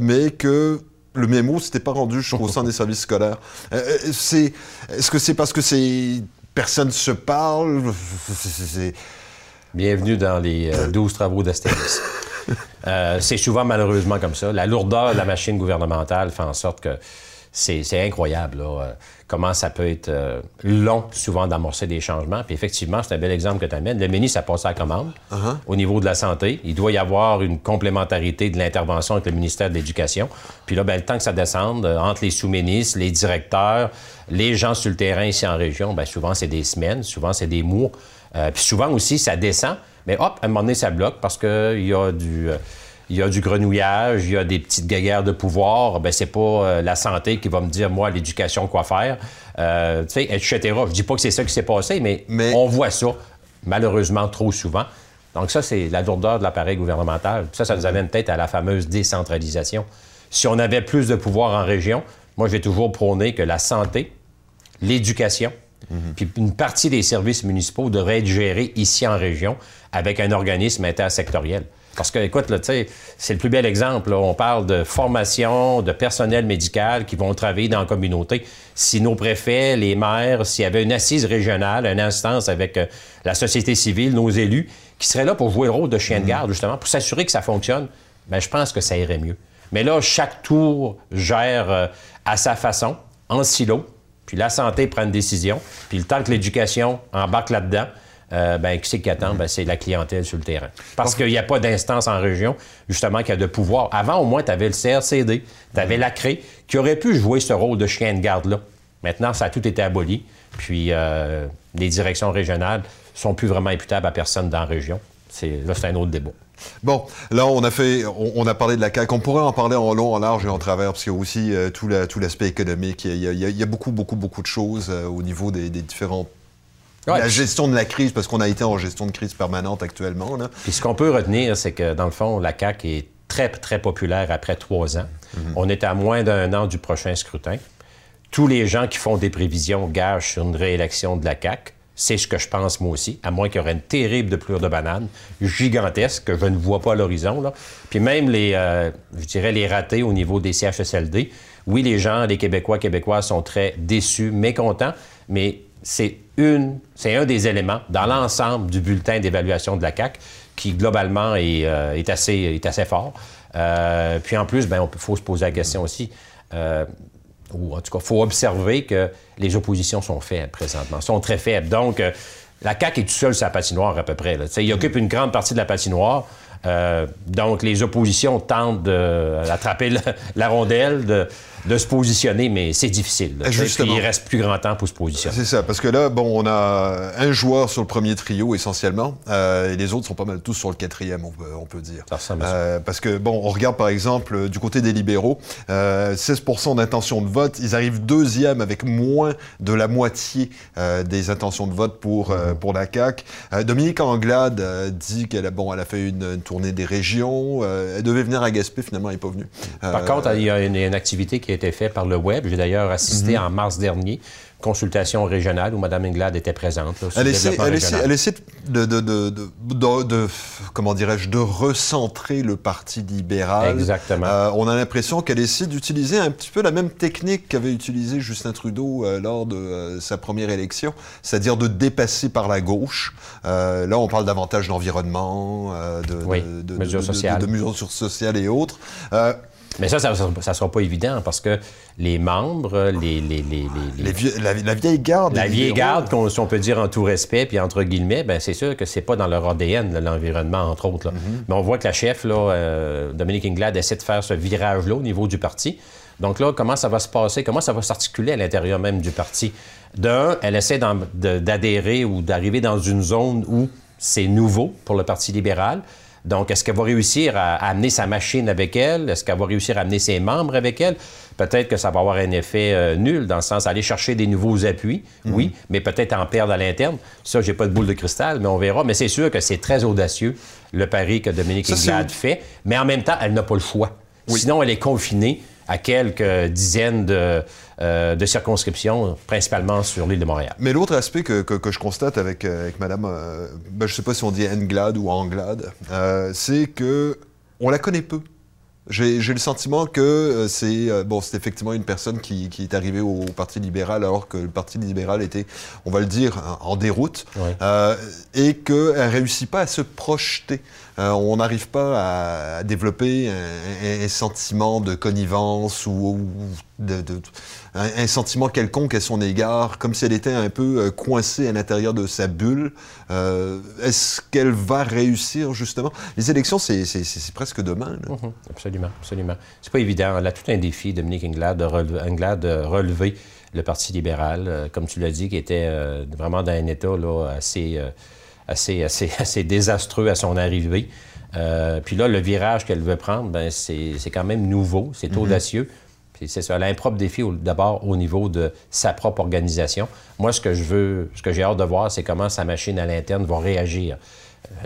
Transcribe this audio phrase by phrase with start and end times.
[0.00, 0.80] mais que
[1.14, 3.38] le mémo s'était pas rendu jusqu'au centre des services scolaires.
[4.12, 4.52] c'est,
[4.90, 6.22] est-ce que c'est parce que c'est
[6.54, 7.92] personne se parle.
[9.74, 12.00] Bienvenue dans les 12 euh, travaux d'Astérix.
[12.86, 14.52] Euh, c'est souvent malheureusement comme ça.
[14.52, 16.98] La lourdeur de la machine gouvernementale fait en sorte que
[17.56, 18.92] c'est incroyable euh,
[19.28, 20.10] comment ça peut être
[20.64, 22.42] long souvent d'amorcer des changements.
[22.42, 23.98] Puis effectivement, c'est un bel exemple que tu amènes.
[23.98, 25.56] Le ministre a passé la commande uh-huh.
[25.68, 26.60] au niveau de la santé.
[26.64, 30.28] Il doit y avoir une complémentarité de l'intervention avec le ministère de l'Éducation.
[30.66, 33.90] Puis là, ben, le temps que ça descende entre les sous-ministres, les directeurs,
[34.28, 37.46] les gens sur le terrain ici en région, bien, souvent c'est des semaines, souvent c'est
[37.46, 37.90] des mois.
[38.52, 39.76] puis souvent aussi, ça descend.
[40.06, 42.50] Mais hop, à un moment donné, ça bloque parce qu'il y a du
[43.10, 46.26] il y a du grenouillage, il y a des petites guerres de pouvoir, ben c'est
[46.26, 49.18] pas euh, la santé qui va me dire, moi, l'éducation, quoi faire,
[49.58, 50.60] euh, tu sais, etc.
[50.86, 53.08] Je dis pas que c'est ça qui s'est passé, mais, on voit ça,
[53.66, 54.84] malheureusement, trop souvent.
[55.34, 57.48] Donc ça, c'est la lourdeur de l'appareil gouvernemental.
[57.52, 59.84] Ça, ça nous amène peut-être à la fameuse décentralisation.
[60.30, 62.02] Si on avait plus de pouvoir en région,
[62.36, 64.12] moi, j'ai toujours prôné que la santé,
[64.80, 65.52] l'éducation,
[66.16, 69.56] puis une partie des services municipaux devraient être gérés ici en région
[69.92, 71.66] avec un organisme intersectoriel.
[71.96, 74.12] Parce que, écoute, c'est le plus bel exemple.
[74.12, 78.46] On parle de formation, de personnel médical qui vont travailler dans la communauté.
[78.74, 82.86] Si nos préfets, les maires, s'il y avait une assise régionale, une instance avec euh,
[83.24, 86.26] la société civile, nos élus, qui seraient là pour jouer le rôle de chien de
[86.26, 87.88] garde, justement, pour s'assurer que ça fonctionne,
[88.28, 89.36] bien, je pense que ça irait mieux.
[89.72, 91.86] Mais là, chaque tour gère euh,
[92.24, 92.96] à sa façon,
[93.28, 93.86] en silo,
[94.26, 97.86] puis la santé prend une décision, puis le temps que l'éducation embarque là-dedans,
[98.34, 99.34] euh, ben, qui c'est qui attend?
[99.34, 100.68] Ben, c'est la clientèle sur le terrain.
[100.96, 102.56] Parce qu'il n'y a pas d'instance en région,
[102.88, 103.88] justement, qui a de pouvoir.
[103.92, 107.40] Avant, au moins, tu avais le CRCD, tu avais la CRE, qui aurait pu jouer
[107.40, 108.60] ce rôle de chien de garde-là.
[109.02, 110.24] Maintenant, ça a tout été aboli.
[110.58, 112.82] Puis, euh, les directions régionales
[113.14, 115.00] sont plus vraiment imputables à personne dans la région.
[115.42, 116.30] là, c'est un autre débat.
[116.82, 119.14] Bon, là, on a fait, on, a parlé de la CAQ.
[119.14, 121.18] On pourrait en parler en long, en large et en travers, parce qu'il y a
[121.18, 123.04] aussi euh, tout l'aspect économique.
[123.04, 125.82] Il y, a, beaucoup, beaucoup, beaucoup de choses au niveau des, des
[127.06, 130.36] la gestion de la crise, parce qu'on a été en gestion de crise permanente actuellement.
[130.36, 130.50] Là.
[130.62, 133.80] Puis ce qu'on peut retenir, c'est que dans le fond, la CAQ est très, très
[133.80, 135.06] populaire après trois ans.
[135.36, 135.52] Mhm.
[135.56, 137.56] On est à moins d'un an du prochain scrutin.
[138.30, 141.72] Tous les gens qui font des prévisions gagent sur une réélection de la CAQ.
[141.96, 144.34] C'est ce que je pense moi aussi, à moins qu'il y aurait une terrible de
[144.34, 145.06] plure de banane,
[145.40, 147.52] gigantesque, que je ne vois pas à l'horizon.
[147.88, 151.30] Puis même les, euh, je dirais, les ratés au niveau des CHSLD.
[151.68, 154.92] Oui, les gens, les Québécois, Québécois sont très déçus, mécontents,
[155.28, 160.18] mais c'est une, c'est un des éléments dans l'ensemble du bulletin d'évaluation de la CAC
[160.56, 163.12] qui globalement est, euh, assez, est assez fort.
[163.54, 166.10] Euh, puis en plus, ben, il faut se poser la question aussi.
[166.54, 166.84] Euh,
[167.52, 171.38] ou en tout cas, il faut observer que les oppositions sont faibles présentement, sont très
[171.38, 171.68] faibles.
[171.68, 172.02] Donc,
[172.62, 174.38] la CAQ est tout seul sur la patinoire à peu près.
[174.56, 176.26] Il occupe une grande partie de la patinoire.
[177.26, 179.92] Donc, les oppositions tentent d'attraper
[180.36, 181.28] la, rondelle, de,
[181.66, 183.36] de se positionner, mais c'est difficile.
[183.40, 185.36] il reste plus grand temps pour se positionner.
[185.36, 189.16] C'est ça, parce que là, bon, on a un joueur sur le premier trio essentiellement,
[189.28, 192.04] euh, et les autres sont pas mal tous sur le quatrième, on peut, dire.
[192.42, 197.22] Euh, parce que, bon, on regarde par exemple du côté des libéraux, 16% euh, d'intention
[197.22, 202.34] de vote, ils arrivent deuxième avec moins de la moitié des intentions de vote pour,
[202.60, 203.24] pour la CAQ.
[203.64, 204.62] Dominique Anglade
[204.98, 208.50] dit qu'elle a, bon, elle a fait une, tournée des régions, elle devait venir à
[208.50, 209.46] Gaspé, finalement, elle n'est pas venue.
[209.80, 212.46] Par contre, il y a une, une activité qui est été fait par le web.
[212.46, 213.44] J'ai d'ailleurs assisté mhm.
[213.44, 214.20] en mars dernier
[214.64, 216.96] consultation régionale où Mme Inglade était présente.
[217.16, 218.16] elle, essaie, elle,
[218.72, 220.26] de,
[220.72, 223.78] comment dirais-je, de recentrer le Parti libéral.
[223.78, 224.24] Exactement.
[224.26, 228.20] Euh, on a l'impression qu'elle essaie d'utiliser un petit peu la même technique qu'avait utilisée
[228.20, 233.14] Justin Trudeau euh, lors de euh, sa première élection, c'est-à-dire de dépasser par la gauche.
[233.44, 235.74] là, on parle davantage d'environnement,
[236.08, 237.38] de, mesures sociales.
[237.38, 238.78] de, mesures sociales et autres.
[239.78, 241.58] Mais ça, ça ne sera pas évident parce que
[241.98, 243.20] les membres, les...
[243.20, 243.66] les, les,
[244.40, 245.34] la, vieille garde.
[245.34, 248.54] La vieille garde, si on peut dire en tout respect, puis entre guillemets, ben c'est
[248.54, 251.10] sûr que c'est pas dans leur ADN, l'environnement, entre autres.
[251.10, 251.44] Mm-hmm.
[251.48, 254.94] Mais on voit que la chef, là, euh, Dominique Inglade, essaie de faire ce virage-là
[254.94, 255.78] au niveau du parti.
[256.20, 257.42] Donc là, comment ça va se passer?
[257.42, 259.52] Comment ça va s'articuler à l'intérieur même du parti?
[259.96, 260.80] D'un, elle essaie
[261.14, 265.82] d'adhérer ou d'arriver dans une zone où c'est nouveau pour le Parti libéral.
[266.24, 269.10] Donc, est-ce qu'elle va réussir à, amener sa machine avec elle?
[269.10, 270.96] Est-ce qu'elle va réussir à amener ses membres avec elle?
[271.36, 274.26] Peut-être que ça va avoir un effet euh, nul, dans le sens d'aller chercher des
[274.26, 275.34] nouveaux appuis, mhm.
[275.34, 276.96] oui, mais peut-être en perdre à l'interne.
[277.24, 278.84] Ça, j'ai pas de boule de cristal, mais on verra.
[278.84, 280.36] Mais c'est sûr que c'est très audacieux,
[280.72, 282.42] le pari que Dominique Inglade fait.
[282.64, 283.96] Mais en même temps, elle n'a pas le choix.
[284.26, 287.42] Sinon, elle est confinée à quelques dizaines de,
[287.80, 290.54] euh, circonscriptions, principalement sur l'île de Montréal.
[290.58, 294.02] Mais l'autre aspect que, je constate avec, euh, avec Madame, euh, ben, je ne sais
[294.02, 295.72] pas si on dit Englade ou Anglade,
[296.32, 297.18] c'est que
[297.60, 298.20] on la connaît peu.
[298.88, 303.58] J'ai le sentiment que c'est bon, c'est effectivement une personne qui, est arrivée au, Parti
[303.58, 305.46] libéral alors que le Parti libéral était,
[305.86, 307.24] on va le dire, en déroute,
[308.34, 310.60] et qu'elle ne réussit pas à se projeter.
[310.98, 316.20] Euh, on n'arrive pas à, développer un, sentiment de connivence ou,
[317.74, 321.52] un, sentiment quelconque à son égard, comme si elle était un peu euh, coincée à
[321.52, 322.72] l'intérieur de sa bulle.
[323.10, 325.92] Euh, est-ce qu'elle va réussir justement?
[326.16, 326.84] Les élections, c'est
[327.34, 327.98] presque demain.
[328.08, 328.32] Mhm.
[328.50, 329.36] absolument, absolument.
[329.62, 330.16] C'est pas évident.
[330.18, 331.64] Elle a tout un défi, Dominique Inglade, de
[332.62, 333.16] relever,
[333.52, 335.68] le Parti libéral, comme tu l'as dit, qui était
[336.16, 337.80] vraiment dans un état là, assez
[338.48, 340.88] assez, assez, assez désastreux à son arrivée.
[341.36, 345.22] Euh, puis là, le virage qu'elle veut prendre, ben, c'est quand même nouveau, c'est mhm.
[345.22, 345.70] audacieux.
[346.12, 349.88] Puis c'est ça, elle a un propre défi d'abord au niveau de sa propre organisation.
[350.20, 352.78] Moi, ce que je veux, ce que j'ai hâte de voir, c'est comment sa machine
[352.78, 353.98] à l'interne va réagir.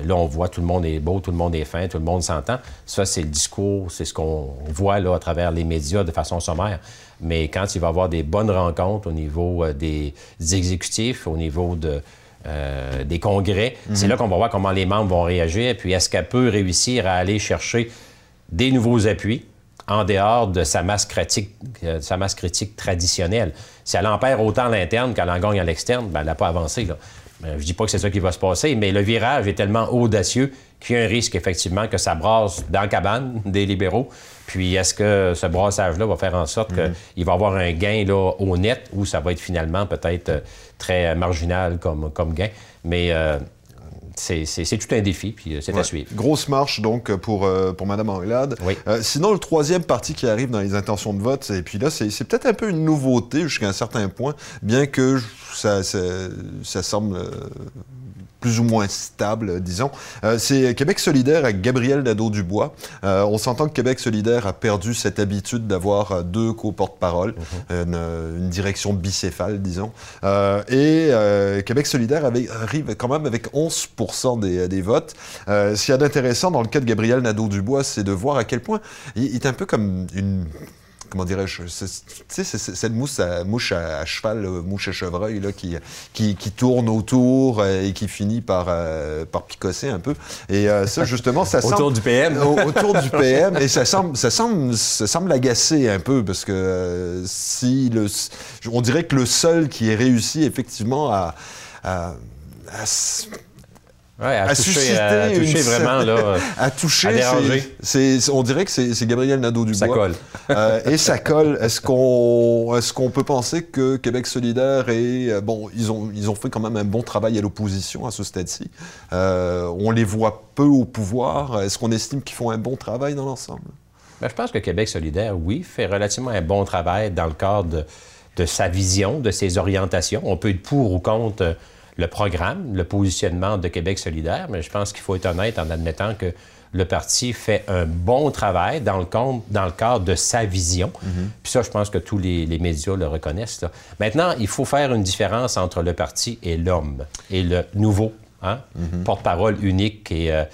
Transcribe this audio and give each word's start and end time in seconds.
Là, 0.05 0.15
on 0.15 0.27
voit 0.27 0.49
tout 0.49 0.61
le 0.61 0.67
monde 0.67 0.85
est 0.85 0.99
beau, 0.99 1.21
tout 1.21 1.31
le 1.31 1.37
monde 1.37 1.55
est 1.55 1.65
fin, 1.65 1.87
tout 1.89 1.99
le 1.99 2.05
monde 2.05 2.23
s'entend. 2.23 2.59
Ça, 2.85 3.07
c'est 3.07 3.23
le 3.23 3.29
discours, 3.29 3.91
c'est 3.91 4.05
ce 4.05 4.13
qu'on 4.13 4.51
voit 4.67 4.99
là 4.99 5.15
à 5.15 5.19
travers 5.19 5.51
les 5.51 5.65
médias 5.65 6.05
de 6.05 6.11
façon 6.11 6.41
sommaire. 6.41 6.81
Mais 7.21 7.49
quand 7.49 7.75
il 7.75 7.81
va 7.81 7.87
y 7.87 7.91
avoir 7.91 8.09
des 8.09 8.23
bonnes 8.23 8.51
rencontres 8.51 9.09
au 9.09 9.13
niveau 9.13 9.65
euh, 9.65 9.73
des, 9.73 10.15
exécutifs, 10.41 11.27
au 11.27 11.37
niveau 11.37 11.77
de, 11.77 12.03
euh, 12.47 13.05
des 13.05 13.19
congrès, 13.19 13.77
c'est 13.95 14.05
mhm. 14.05 14.11
là 14.11 14.17
qu'on 14.17 14.29
va 14.29 14.37
voir 14.37 14.51
comment 14.51 14.71
les 14.71 14.87
membres 14.87 15.11
vont 15.11 15.23
réagir. 15.23 15.77
Puis 15.77 15.93
est-ce 15.93 16.09
qu'elle 16.09 16.29
peut 16.29 16.49
réussir 16.49 17.07
à 17.07 17.13
aller 17.13 17.39
chercher 17.39 17.91
des 18.51 18.71
nouveaux 18.71 19.07
appuis 19.07 19.45
en 19.89 20.05
dehors 20.05 20.49
de 20.49 20.65
sa 20.65 20.83
masse 20.83 21.05
critique, 21.05 21.51
euh, 21.83 22.01
sa 22.01 22.17
masse 22.17 22.35
critique 22.35 22.77
traditionnelle? 22.77 23.53
Si 23.85 23.97
elle 23.97 24.07
en 24.07 24.19
perd 24.19 24.41
autant 24.41 24.67
à 24.67 24.69
l'interne 24.69 25.15
qu'elle 25.15 25.31
en 25.31 25.39
gagne 25.39 25.61
à 25.61 25.65
l'externe, 25.65 26.09
ben, 26.09 26.21
elle 26.21 26.27
n'a 26.27 26.35
pas 26.35 26.49
avancé. 26.49 26.85
Là. 26.85 26.97
Ben, 27.41 27.57
je 27.59 27.65
dis 27.65 27.75
pas 27.75 27.85
que 27.85 27.91
c'est 27.91 27.99
ça 27.99 28.11
qui 28.11 28.19
va 28.19 28.33
se 28.33 28.39
passer, 28.39 28.75
mais 28.75 28.91
le 28.91 29.01
virage 29.01 29.47
est 29.47 29.55
tellement 29.55 29.93
audacieux 29.93 30.53
qu'il 30.81 30.97
y 30.97 30.99
a 30.99 31.05
un 31.05 31.07
risque, 31.07 31.35
effectivement, 31.35 31.87
que 31.87 31.97
ça 31.97 32.15
brasse 32.15 32.65
dans 32.69 32.81
la 32.81 32.89
cabane 32.89 33.41
des 33.47 33.65
libéraux. 33.65 34.09
Puis, 34.47 34.75
est-ce 34.75 34.95
que 34.95 35.33
ce 35.35 35.47
brassage-là 35.47 36.07
va 36.07 36.17
faire 36.17 36.35
en 36.35 36.47
sorte 36.47 36.73
mhm. 36.73 36.93
qu'il 37.15 37.25
va 37.25 37.33
y 37.33 37.35
avoir 37.35 37.55
un 37.55 37.73
gain 37.73 38.05
là, 38.05 38.33
au 38.39 38.57
net 38.57 38.89
ou 38.93 39.05
ça 39.05 39.21
va 39.21 39.33
être 39.33 39.41
finalement 39.41 39.87
peut-être 39.87 40.29
euh, 40.31 40.41
très 40.79 41.15
marginal 41.15 41.79
comme, 41.79 42.11
comme 42.13 42.35
gain? 42.35 42.49
Mais 42.85 43.13
euh, 43.13 43.39
c'est 44.19 44.79
tout 44.79 44.95
un 44.95 45.01
défi, 45.01 45.33
puis 45.33 45.55
euh, 45.55 45.61
c'est 45.61 45.77
à 45.77 45.85
suivre. 45.85 46.11
Grosse 46.15 46.49
marche, 46.49 46.81
donc, 46.81 47.15
pour, 47.17 47.45
euh, 47.45 47.73
pour 47.73 47.87
Mme 47.87 48.09
Anglade. 48.09 48.59
Euh, 48.87 49.01
sinon, 49.03 49.33
le 49.33 49.39
troisième 49.39 49.83
parti 49.83 50.15
qui 50.15 50.27
arrive 50.27 50.51
dans 50.51 50.61
les 50.61 50.75
intentions 50.75 51.15
de 51.15 51.23
vote, 51.23 51.51
et 51.51 51.63
puis 51.63 51.79
là, 51.79 51.91
c'est 51.91 52.25
peut-être 52.25 52.47
un 52.47 52.55
peu 52.55 52.69
une 52.69 52.85
nouveauté 52.85 53.43
jusqu'à 53.43 53.69
un 53.69 53.73
certain 53.73 54.09
point, 54.09 54.35
bien 54.63 54.87
que 54.87 55.21
ça, 55.55 55.83
ça, 55.83 55.99
ça 56.63 56.83
semble 56.83 57.19
plus 58.41 58.61
ou 58.61 58.65
moins 58.65 58.89
stable, 58.89 59.61
disons. 59.61 59.91
Euh, 60.25 60.39
c'est 60.39 60.75
Québec 60.75 60.99
solidaire 60.99 61.45
avec 61.45 61.61
Gabriel 61.61 62.03
Nadeau-Dubois. 62.03 62.75
Euh, 63.05 63.25
on 63.25 63.39
s'entend 63.39 63.69
que 63.69 63.73
Québec 63.73 63.99
solidaire 63.99 64.47
a 64.47 64.53
perdu 64.53 64.95
cette 64.95 65.19
habitude 65.19 65.67
d'avoir 65.67 66.13
euh, 66.13 66.23
deux 66.23 66.53
co-porte-parole, 66.53 67.35
mhm. 67.71 67.95
une, 67.95 68.49
direction 68.49 68.93
bicéphale, 68.93 69.61
disons. 69.61 69.93
et 70.69 71.11
Québec 71.65 71.87
solidaire 71.87 72.25
arrive 72.25 72.95
quand 72.97 73.09
même 73.09 73.27
avec 73.27 73.49
11 73.53 73.89
des, 74.41 74.69
des, 74.69 74.83
votes. 74.83 75.15
ce 75.47 75.75
qu'il 75.75 75.93
y 75.93 75.95
a 75.95 75.99
d'intéressant 75.99 76.51
dans 76.51 76.63
le 76.63 76.69
cas 76.69 76.81
de 76.81 76.85
Gabriel 76.85 77.21
Nadeau-Dubois, 77.21 77.85
c'est 77.85 78.05
de 78.05 78.13
voir 78.13 78.37
à 78.37 78.45
quel 78.45 78.61
point 78.61 78.81
il 79.17 79.35
est 79.35 79.47
un 79.47 79.53
peu 79.53 79.67
comme 79.67 80.07
une 80.15 80.47
comment 81.09 81.25
dirais-je, 81.25 81.63
tu 81.63 82.45
sais, 82.45 82.45
cette 82.45 82.93
mouche 82.93 83.21
à, 83.21 83.45
mouche 83.45 83.73
à, 83.73 84.05
cheval, 84.05 84.47
mouche 84.47 84.89
à 84.89 84.93
chevreuil, 84.93 85.41
là, 85.41 85.53
qui, 85.53 85.77
qui, 86.13 86.37
qui 86.37 86.51
tourne 86.51 86.89
autour 86.89 87.61
euh, 87.61 87.83
et 87.83 87.93
qui 87.93 88.09
finit 88.09 88.41
par, 88.41 88.67
euh, 88.69 89.25
par 89.25 89.45
picosser 89.45 89.89
un 89.89 89.99
peu. 89.99 90.15
Et 90.49 90.69
euh, 90.69 90.87
ça, 90.87 91.05
justement, 91.05 91.45
ça 91.45 91.61
semble... 91.63 91.75
autour 91.75 91.93
du 91.93 92.01
PM. 92.01 92.39
autour 92.39 93.01
du 93.01 93.11
PM. 93.11 93.57
Et 93.57 93.69
ça 93.69 93.85
semble, 93.85 94.17
ça 94.17 94.31
semble, 94.31 94.77
ça 94.77 95.07
semble 95.07 95.29
l'agacer 95.29 95.89
un 95.89 96.01
peu, 96.01 96.25
parce 96.25 96.45
que 96.45 97.23
si 97.27 97.91
le... 97.91 98.07
On 98.71 98.81
dirait 98.81 99.05
que 99.05 99.17
le 99.17 99.27
seul 99.27 99.69
qui 99.69 99.91
est 99.91 99.97
réussi, 99.97 100.45
effectivement, 100.45 101.13
à, 101.13 101.35
à 101.85 102.15
Ouais, 104.21 104.37
à, 104.37 104.53
toucher, 104.53 104.99
à 104.99 105.31
toucher 105.31 105.61
vraiment, 105.61 106.03
là. 106.03 106.39
à 106.59 106.73
toucher, 106.73 107.23
c'est, 107.81 108.19
on 108.31 108.43
dirait 108.43 108.65
que 108.65 108.71
c'est, 108.73 109.07
Gabriel 109.07 109.39
Nadeau-Dubois. 109.39 109.79
Ça 109.79 109.87
colle. 109.87 110.15
euh, 110.51 110.81
et 110.87 110.97
ça 110.97 111.19
colle. 111.19 111.57
Est-ce 111.61 111.81
qu'on, 111.81 112.75
est-ce 112.77 112.93
qu'on 112.93 113.11
peut 113.11 113.23
penser 113.23 113.63
que 113.63 113.95
Québec 113.97 114.27
solidaire 114.27 114.89
est... 114.89 115.31
Euh, 115.31 115.41
bon, 115.41 115.71
ils 115.73 115.93
ont, 115.93 116.11
ils 116.13 116.29
ont 116.29 116.35
fait 116.35 116.51
quand 116.51 116.59
même 116.59 116.77
un 116.77 116.83
bon 116.83 117.05
travail 117.05 117.39
à 117.39 117.41
l'opposition 117.41 118.07
à 118.07 118.11
ce 118.11 118.25
stade-ci. 118.25 118.69
Euh, 119.13 119.73
on 119.79 119.93
les 119.93 120.03
voit 120.03 120.51
peu 120.57 120.65
au 120.65 120.85
pouvoir. 120.85 121.63
Est-ce 121.63 121.79
qu'on 121.79 121.93
estime 121.93 122.21
qu'ils 122.21 122.37
font 122.37 122.51
un 122.51 122.59
bon 122.59 122.75
travail 122.75 123.15
dans 123.15 123.25
l'ensemble? 123.25 123.63
Ben, 124.21 124.29
je 124.29 124.35
pense 124.35 124.51
que 124.51 124.59
Québec 124.59 124.89
solidaire, 124.89 125.39
oui, 125.39 125.63
fait 125.63 125.87
relativement 125.87 126.31
un 126.31 126.43
bon 126.43 126.65
travail 126.65 127.13
dans 127.13 127.27
le 127.27 127.35
cadre 127.35 127.69
de, 127.69 127.85
de 128.35 128.47
sa 128.47 128.67
vision, 128.67 129.21
de 129.21 129.31
ses 129.31 129.59
orientations. 129.59 130.23
On 130.25 130.37
peut 130.37 130.51
être 130.51 130.63
pour 130.65 130.91
ou 130.91 130.99
contre 130.99 131.55
le 131.99 132.07
programme, 132.07 132.75
le 132.75 132.85
positionnement 132.85 133.59
de 133.59 133.69
Québec 133.69 133.99
solidaire, 133.99 134.47
mais 134.49 134.63
je 134.63 134.71
pense 134.71 134.93
qu'il 134.93 135.03
faut 135.03 135.17
être 135.17 135.27
honnête 135.27 135.59
en 135.59 135.69
admettant 135.69 136.15
que 136.15 136.33
le 136.73 136.85
parti 136.85 137.33
fait 137.33 137.65
un 137.67 137.87
bon 137.87 138.31
travail 138.31 138.81
dans 138.81 138.99
le, 138.99 139.05
compte, 139.05 139.43
dans 139.51 139.65
le 139.65 139.73
cadre 139.73 140.05
de 140.05 140.15
sa 140.15 140.45
vision. 140.45 140.93
Mhm. 141.03 141.31
Puis 141.43 141.53
ça, 141.53 141.63
je 141.63 141.71
pense 141.71 141.91
que 141.91 141.99
tous 141.99 142.19
les, 142.19 142.47
médias 142.59 142.95
le 142.95 143.07
reconnaissent. 143.07 143.65
Maintenant, 143.99 144.35
il 144.39 144.47
faut 144.47 144.65
faire 144.65 144.93
une 144.93 145.03
différence 145.03 145.57
entre 145.57 145.83
le 145.83 145.93
parti 145.93 146.39
et 146.43 146.57
l'homme, 146.57 147.05
et 147.31 147.43
le 147.43 147.65
nouveau 147.75 148.13
hein, 148.43 148.61
mhm. 148.77 149.05
porte-parole 149.05 149.57
unique 149.65 150.05
qui 150.05 150.27
est 150.27 150.33
euh, 150.33 150.45